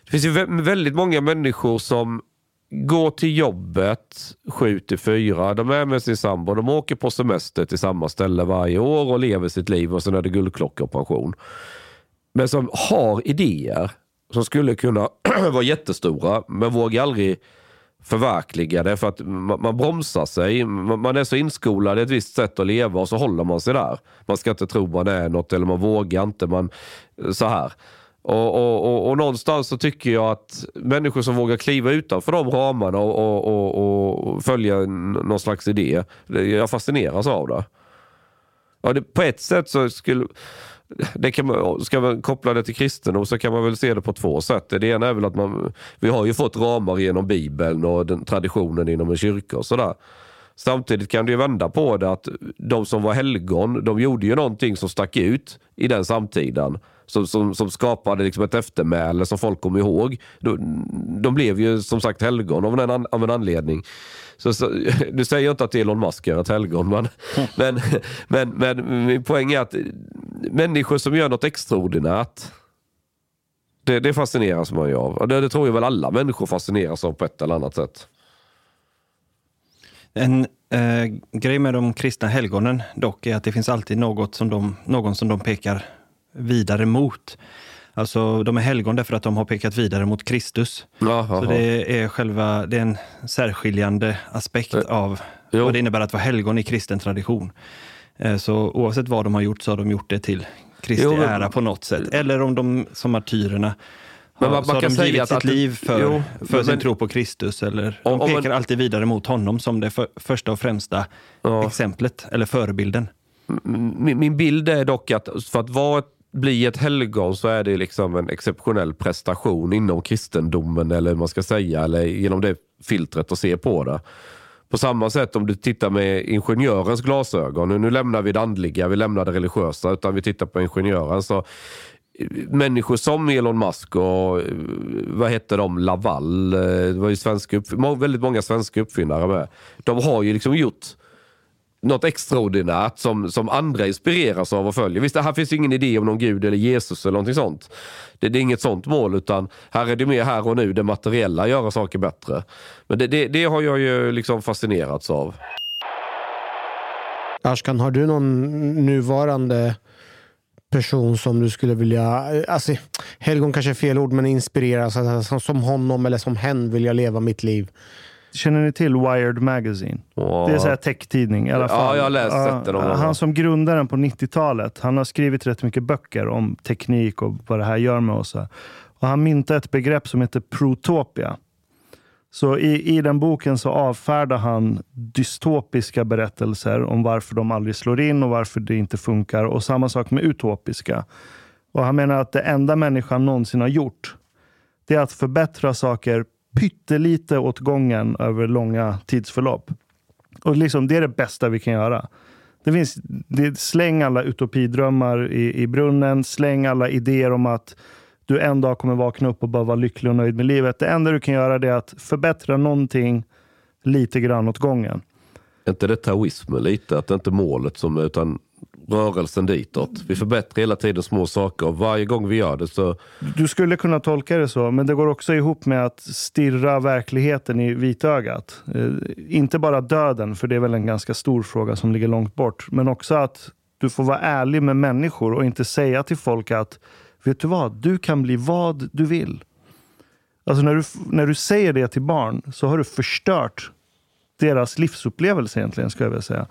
[0.04, 2.22] det finns ju väldigt många människor som
[2.70, 5.54] går till jobbet 7 till 4.
[5.54, 6.54] De är med sin sambo.
[6.54, 10.16] De åker på semester till samma ställe varje år och lever sitt liv och sen
[10.16, 11.34] är det guldklocka och pension
[12.34, 13.92] men som har idéer
[14.34, 15.10] som skulle kunna
[15.52, 17.40] vara jättestora, men vågar aldrig
[18.04, 20.66] förverkliga det för att man, bromsar sig.
[20.66, 23.74] Man, är så inskolad i ett visst sätt att leva och så håller man sig
[23.74, 24.00] där.
[24.26, 26.48] Man ska inte tro man är något eller man vågar inte.
[26.48, 26.70] Man,
[27.32, 27.74] så här.
[28.22, 32.52] Och, och, och, och någonstans så tycker jag att människor som vågar kliva utanför de
[32.52, 37.64] ramarna och, och, och följa någon slags idé, jag fascineras av det.
[38.82, 40.28] Ja, det, på ett sätt så skulle
[41.14, 44.02] det kan man, ska man koppla det till kristendom så kan man väl se det
[44.02, 44.70] på två sätt.
[44.70, 48.26] Det ena är väl att man, vi har ju fått ramar genom Bibeln och den
[48.26, 49.94] traditionen inom en kyrka och sådär.
[50.56, 52.28] Samtidigt kan du ju vända på det att
[52.58, 56.80] de som var helgon, de gjorde ju någonting som stack ut i den samtiden.
[57.06, 60.18] Som, som, som skapade liksom ett eftermäle som folk kom ihåg.
[60.40, 60.86] De,
[61.22, 63.84] de blev ju som sagt helgon av en, av en anledning.
[64.40, 64.70] Så, så,
[65.12, 67.08] nu säger jag inte att Elon Musk är ett helgon, men,
[67.56, 67.82] men,
[68.28, 69.76] men, men min poäng är att
[70.52, 72.42] människor som gör något extraordinärt,
[73.84, 75.28] det, det fascineras man ju av.
[75.28, 78.08] Det, det tror jag väl alla människor fascineras av på ett eller annat sätt.
[80.14, 84.50] En eh, grej med de kristna helgonen dock är att det finns alltid något som
[84.50, 85.86] de, någon som de pekar
[86.32, 87.38] vidare mot.
[88.00, 90.86] Alltså de är helgon därför att de har pekat vidare mot Kristus.
[91.00, 91.42] Jaha.
[91.42, 92.98] Så det är själva, det är en
[93.28, 95.22] särskiljande aspekt eh, av
[95.52, 95.64] jo.
[95.64, 97.52] vad det innebär att vara helgon i kristen tradition.
[98.18, 100.46] Eh, så oavsett vad de har gjort så har de gjort det till
[100.82, 102.14] Kristi jo, men, ära på något sätt.
[102.14, 103.76] Eller om de som martyrerna
[104.40, 106.80] men man, så man kan de givit sitt att, liv för, jo, för men, sin
[106.80, 107.64] tro på Kristus.
[107.64, 111.06] Eller, de pekar man, alltid vidare mot honom som det för, första och främsta
[111.42, 111.68] ja.
[111.68, 113.08] exemplet, eller förebilden.
[113.64, 117.64] Min, min bild är dock att för att vara ett bli ett helgon så är
[117.64, 123.32] det liksom en exceptionell prestation inom kristendomen eller man ska säga, eller genom det filtret
[123.32, 124.00] att se på det.
[124.70, 127.82] På samma sätt om du tittar med ingenjörens glasögon.
[127.82, 131.24] Nu, lämnar vi det andliga, vi lämnar det religiösa, utan vi tittar på ingenjören.
[131.24, 131.38] Så
[132.20, 134.46] eh, människor som Elon Musk och eh,
[135.08, 137.62] vad heter de, Laval, eh, det var ju svenska
[137.98, 139.48] väldigt många svenska uppfinnare med.
[139.78, 140.86] De har ju liksom gjort
[141.82, 145.02] något extraordinärt som, som andra inspireras av och följer.
[145.02, 147.70] Visst, här finns ingen idé om någon gud eller Jesus eller någonting sånt.
[148.20, 150.84] Det, det är inget sånt mål, utan här är det mer här och nu, det
[150.84, 152.44] materiella, göra saker bättre.
[152.88, 155.36] Men det, det, det har jag ju liksom fascinerats av.
[157.42, 159.76] Ashkan, har du någon nuvarande
[160.72, 162.26] person som du skulle vilja...
[162.48, 162.76] Alltså,
[163.20, 164.98] helgon kanske är fel ord, men inspireras.
[164.98, 167.72] Alltså, som honom eller som hen vill jag leva mitt liv.
[168.32, 169.98] Känner ni till Wired Magazine?
[170.16, 170.50] Oh.
[170.50, 171.80] Det är en tech-tidning i alla fall.
[171.80, 175.04] Ja, jag har läst uh, det någon Han som grundade den på 90-talet, han har
[175.04, 178.36] skrivit rätt mycket böcker om teknik och vad det här gör med oss.
[179.00, 181.38] Och han myntade ett begrepp som heter protopia.
[182.32, 188.02] Så i, i den boken så avfärdar han dystopiska berättelser om varför de aldrig slår
[188.02, 189.44] in och varför det inte funkar.
[189.44, 191.06] Och samma sak med utopiska.
[191.72, 194.16] Och Han menar att det enda människan någonsin har gjort,
[194.88, 196.26] det är att förbättra saker
[196.56, 199.72] pyttelite åt gången över långa tidsförlopp.
[200.44, 202.08] Och liksom, det är det bästa vi kan göra.
[202.64, 202.96] Det finns,
[203.28, 206.24] det, släng alla utopidrömmar i, i brunnen.
[206.24, 207.76] Släng alla idéer om att
[208.26, 210.80] du en dag kommer vakna upp och bara vara lycklig och nöjd med livet.
[210.80, 213.24] Det enda du kan göra är att förbättra någonting
[213.84, 215.02] lite grann åt gången.
[215.66, 216.98] Är inte det taoismen lite?
[216.98, 218.40] Att det inte är målet som utan
[218.92, 219.90] rörelsen ditåt.
[220.08, 222.96] Vi förbättrar hela tiden små saker och varje gång vi gör det så...
[223.36, 227.60] Du skulle kunna tolka det så, men det går också ihop med att stirra verkligheten
[227.60, 228.64] i vitögat.
[228.76, 228.88] Eh,
[229.28, 232.68] inte bara döden, för det är väl en ganska stor fråga som ligger långt bort,
[232.72, 236.80] men också att du får vara ärlig med människor och inte säga till folk att
[237.24, 239.44] vet du vad, du kan bli vad du vill.
[240.44, 243.72] Alltså när du, när du säger det till barn så har du förstört
[244.40, 246.48] deras livsupplevelse egentligen, ska jag vilja säga.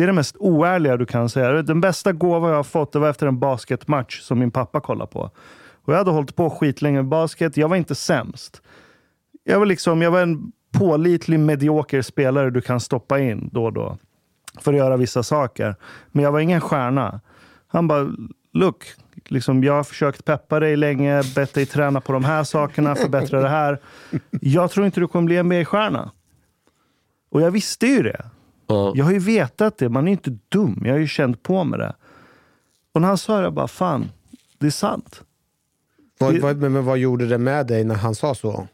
[0.00, 1.62] Det är det mest oärliga du kan säga.
[1.62, 5.10] Den bästa gåva jag har fått det var efter en basketmatch som min pappa kollade
[5.10, 5.30] på.
[5.84, 7.56] Och jag hade hållit på skitlänge med basket.
[7.56, 8.62] Jag var inte sämst.
[9.44, 13.72] Jag var, liksom, jag var en pålitlig medioker spelare du kan stoppa in då och
[13.72, 13.98] då
[14.60, 15.74] för att göra vissa saker.
[16.12, 17.20] Men jag var ingen stjärna.
[17.66, 18.08] Han bara,
[18.52, 18.84] look,
[19.28, 23.40] liksom, jag har försökt peppa dig länge, bett dig träna på de här sakerna, förbättra
[23.40, 23.78] det här.
[24.30, 26.10] Jag tror inte du kommer bli en B-stjärna.
[27.30, 28.30] Och jag visste ju det.
[28.94, 29.88] Jag har ju vetat det.
[29.88, 30.82] Man är inte dum.
[30.84, 31.94] Jag har ju känt på med det.
[32.92, 34.10] Och när han sa det, jag bara, fan,
[34.58, 35.22] det är sant.
[36.18, 38.68] Vad, vad, men vad gjorde det med dig när han sa så?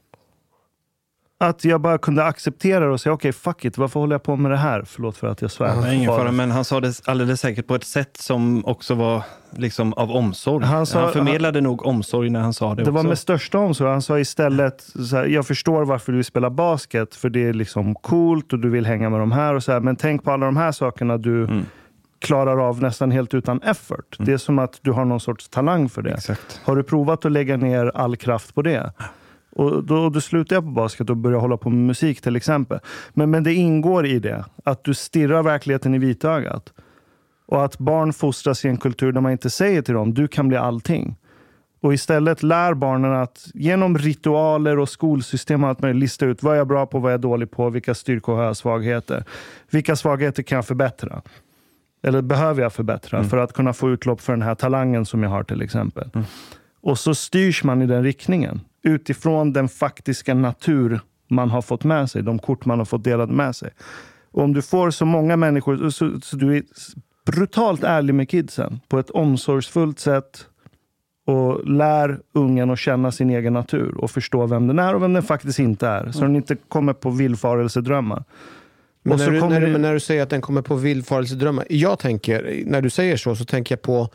[1.38, 4.22] Att jag bara kunde acceptera det och säga, okej, okay, fuck it, varför håller jag
[4.22, 4.82] på med det här?
[4.86, 5.76] Förlåt för att jag svär.
[5.80, 9.22] Nej, ingen fara, men han sa det alldeles säkert på ett sätt som också var
[9.50, 10.64] liksom av omsorg.
[10.64, 12.74] Han, sa, han förmedlade han, nog omsorg när han sa det.
[12.74, 12.90] Det också.
[12.90, 13.90] var med största omsorg.
[13.90, 17.94] Han sa istället, här, jag förstår varför du vill spela basket, för det är liksom
[17.94, 19.54] coolt och du vill hänga med de här.
[19.54, 21.64] och så här, Men tänk på alla de här sakerna du mm.
[22.18, 24.16] klarar av nästan helt utan effort.
[24.18, 24.26] Mm.
[24.26, 26.10] Det är som att du har någon sorts talang för det.
[26.10, 26.60] Exakt.
[26.64, 28.92] Har du provat att lägga ner all kraft på det?
[29.56, 32.78] Och då, då slutade jag på basket och började hålla på med musik till exempel.
[33.14, 36.72] Men, men det ingår i det, att du stirrar verkligheten i vitögat.
[37.46, 40.48] Och att barn fostras i en kultur där man inte säger till dem, du kan
[40.48, 41.16] bli allting.
[41.80, 46.56] Och istället lär barnen att genom ritualer och skolsystem och allt möjligt lista ut vad
[46.56, 49.24] jag är bra på, vad jag är dålig på, vilka styrkor har jag svagheter.
[49.70, 51.22] Vilka svagheter kan jag förbättra?
[52.02, 53.30] Eller behöver jag förbättra mm.
[53.30, 56.10] för att kunna få utlopp för den här talangen som jag har till exempel.
[56.14, 56.26] Mm.
[56.80, 62.10] Och så styrs man i den riktningen utifrån den faktiska natur man har fått med
[62.10, 63.70] sig, de kort man har fått delade med sig.
[64.30, 66.62] Och om du får så många människor, så, så du är
[67.26, 70.46] brutalt ärlig med kidsen på ett omsorgsfullt sätt
[71.26, 75.12] och lär ungen att känna sin egen natur och förstå vem den är och vem
[75.12, 76.12] den faktiskt inte är.
[76.12, 76.32] Så mm.
[76.32, 78.24] den inte kommer på villfarelsedrömmar.
[79.02, 81.66] Men när, du, när, du, när du säger att den kommer på villfarelsedrömmar.
[81.70, 84.10] Jag tänker, när du säger så, så tänker jag på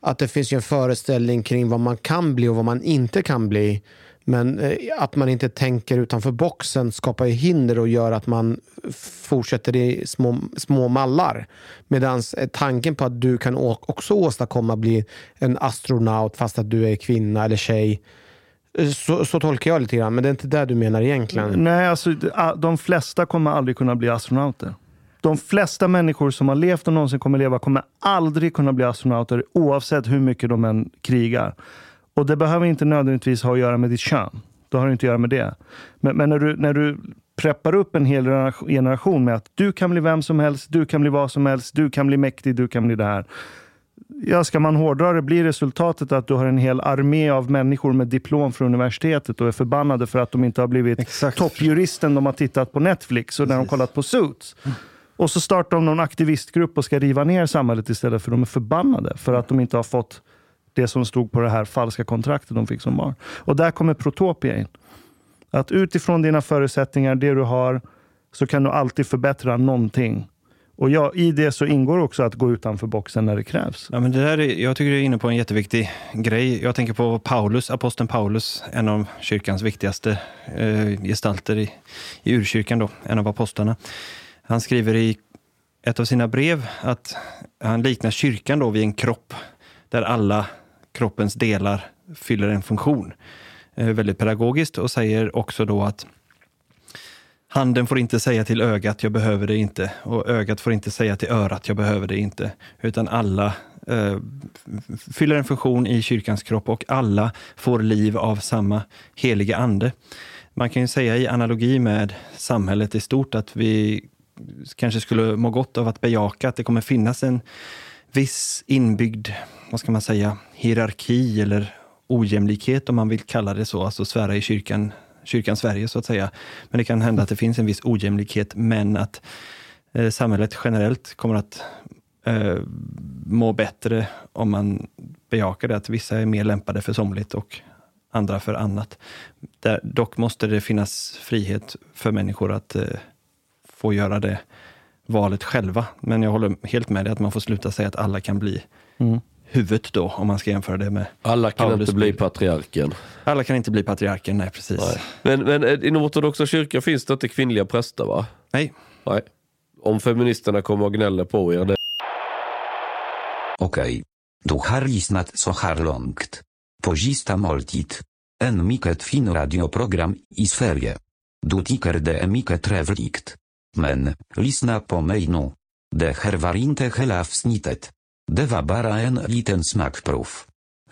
[0.00, 3.48] att det finns en föreställning kring vad man kan bli och vad man inte kan
[3.48, 3.82] bli.
[4.24, 8.60] Men eh, att man inte tänker utanför boxen skapar ju hinder och gör att man
[9.22, 11.46] fortsätter i små, små mallar.
[11.88, 16.88] Medan eh, tanken på att du kan också åstadkomma bli en astronaut fast att du
[16.88, 18.00] är kvinna eller tjej.
[18.78, 21.64] Eh, så, så tolkar jag lite grann, men det är inte det du menar egentligen.
[21.64, 22.14] Nej, alltså,
[22.56, 24.74] de flesta kommer aldrig kunna bli astronauter.
[25.20, 29.44] De flesta människor som har levt och någonsin kommer leva kommer aldrig kunna bli astronauter
[29.52, 31.54] oavsett hur mycket de än krigar.
[32.14, 34.40] Och det behöver inte nödvändigtvis ha att göra med ditt kön.
[34.68, 35.54] Det har inte att göra med det.
[36.00, 36.98] Men, men när, du, när du
[37.36, 38.24] preppar upp en hel
[38.66, 41.74] generation med att du kan bli vem som helst, du kan bli vad som helst,
[41.74, 43.24] du kan bli mäktig, du kan bli det här.
[44.26, 47.92] Ja, ska man hårdra det blir resultatet att du har en hel armé av människor
[47.92, 51.38] med diplom från universitetet och är förbannade för att de inte har blivit Exakt.
[51.38, 54.56] toppjuristen de har tittat på Netflix och när de kollat på Suits.
[55.20, 58.46] Och så startar de någon aktivistgrupp och ska riva ner samhället istället för de är
[58.46, 60.22] förbannade för att de inte har fått
[60.72, 63.14] det som stod på det här falska kontraktet de fick som barn.
[63.22, 64.66] Och där kommer Protopia in.
[65.50, 67.80] Att utifrån dina förutsättningar, det du har,
[68.32, 70.28] så kan du alltid förbättra någonting.
[70.76, 73.88] Och ja, i det så ingår också att gå utanför boxen när det krävs.
[73.92, 76.62] Ja, men det där är, jag tycker du är inne på en jätteviktig grej.
[76.62, 80.18] Jag tänker på Paulus, aposteln Paulus, en av kyrkans viktigaste
[80.56, 81.70] eh, gestalter i,
[82.22, 83.76] i urkyrkan, då, en av apostlarna.
[84.50, 85.18] Han skriver i
[85.82, 87.16] ett av sina brev att
[87.60, 89.34] han liknar kyrkan då vid en kropp
[89.88, 90.46] där alla
[90.92, 93.12] kroppens delar fyller en funktion.
[93.74, 96.06] Eh, väldigt pedagogiskt och säger också då att
[97.48, 99.92] handen får inte säga till ögat, jag behöver det inte.
[100.02, 102.52] Och ögat får inte säga till örat, jag behöver det inte.
[102.80, 103.54] Utan alla
[103.86, 104.18] eh,
[105.14, 108.82] fyller en funktion i kyrkans kropp och alla får liv av samma
[109.14, 109.92] heliga ande.
[110.54, 114.04] Man kan ju säga i analogi med samhället i stort att vi
[114.76, 117.40] kanske skulle må gott av att bejaka att det kommer finnas en
[118.12, 119.28] viss inbyggd,
[119.70, 121.74] vad ska man säga, hierarki eller
[122.06, 124.92] ojämlikhet om man vill kalla det så, alltså svära i kyrkan,
[125.24, 126.30] kyrkan Sverige så att säga.
[126.70, 129.22] Men det kan hända att det finns en viss ojämlikhet, men att
[129.92, 131.62] eh, samhället generellt kommer att
[132.26, 132.58] eh,
[133.26, 134.86] må bättre om man
[135.30, 137.60] bejakar det, att vissa är mer lämpade för somligt och
[138.10, 138.98] andra för annat.
[139.60, 142.84] Där, dock måste det finnas frihet för människor att eh,
[143.80, 144.38] få göra det
[145.06, 145.86] valet själva.
[146.00, 148.62] Men jag håller helt med dig att man får sluta säga att alla kan bli
[148.98, 149.20] Mm.
[149.44, 152.94] huvudet då, om man ska jämföra det med Alla kan Paulus inte bli patriarken.
[153.24, 154.78] Alla kan inte bli patriarken, nej precis.
[154.80, 155.00] Nej.
[155.22, 158.26] Men, men eh, inom ortodoxa kyrkan finns det inte kvinnliga präster va?
[158.52, 158.72] Nej.
[159.06, 159.20] Nej.
[159.82, 161.64] Om feministerna kommer och gnäller på er.
[161.64, 161.74] Det...
[163.58, 164.02] Okej.
[164.44, 166.40] Du har lyssnat så här långt.
[166.82, 167.94] På sista måltid.
[168.44, 170.96] En mycket fin radioprogram i Sverige.
[171.46, 173.36] Du tycker det är mycket trevligt.
[173.76, 175.52] Men, lyssna på mig nu.
[175.96, 177.90] Det här var inte hela avsnittet.
[178.32, 180.28] Det var bara en liten smakprov.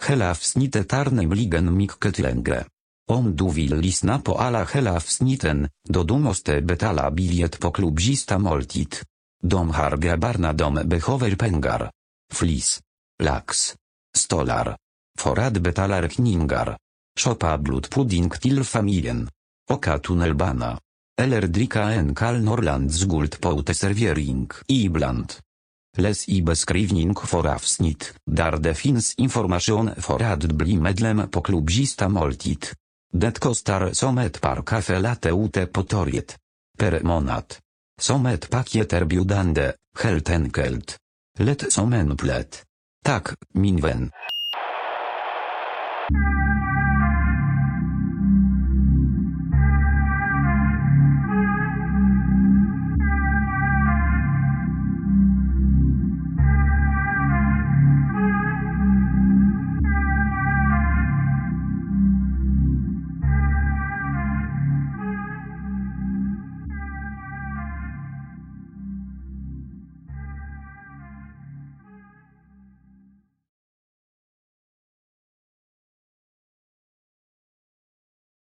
[0.06, 2.64] Hela avsnittet är nämligen mycket längre.
[3.10, 8.00] Om du vill lyssna på alla hela avsnitten, då du måste betala biljett på klubb
[8.00, 8.94] sista måltid.
[9.42, 11.90] De har grabbarna de behöver pengar.
[12.32, 12.80] Flis.
[13.22, 13.74] Lax.
[14.16, 14.76] Stolar.
[15.18, 16.76] För att betala räkningar.
[17.20, 19.30] Shoppa blodpudding till familjen.
[19.70, 20.78] Oka tunnelbana.
[21.18, 25.32] Eller dricka en kall Norrlands guld på uteservering ibland.
[25.96, 31.70] Läs i beskrivning för avsnitt, där det finns information för att bli medlem på klubb
[31.70, 32.66] Sista måltid.
[33.12, 36.36] Det kostar som ett par kaffe latte ute på torget.
[36.78, 37.54] Per månad.
[38.00, 40.96] Som ett paketerbjudande, helt enkelt.
[41.38, 42.64] Lätt som en plätt.
[43.04, 44.10] Tak, min vän.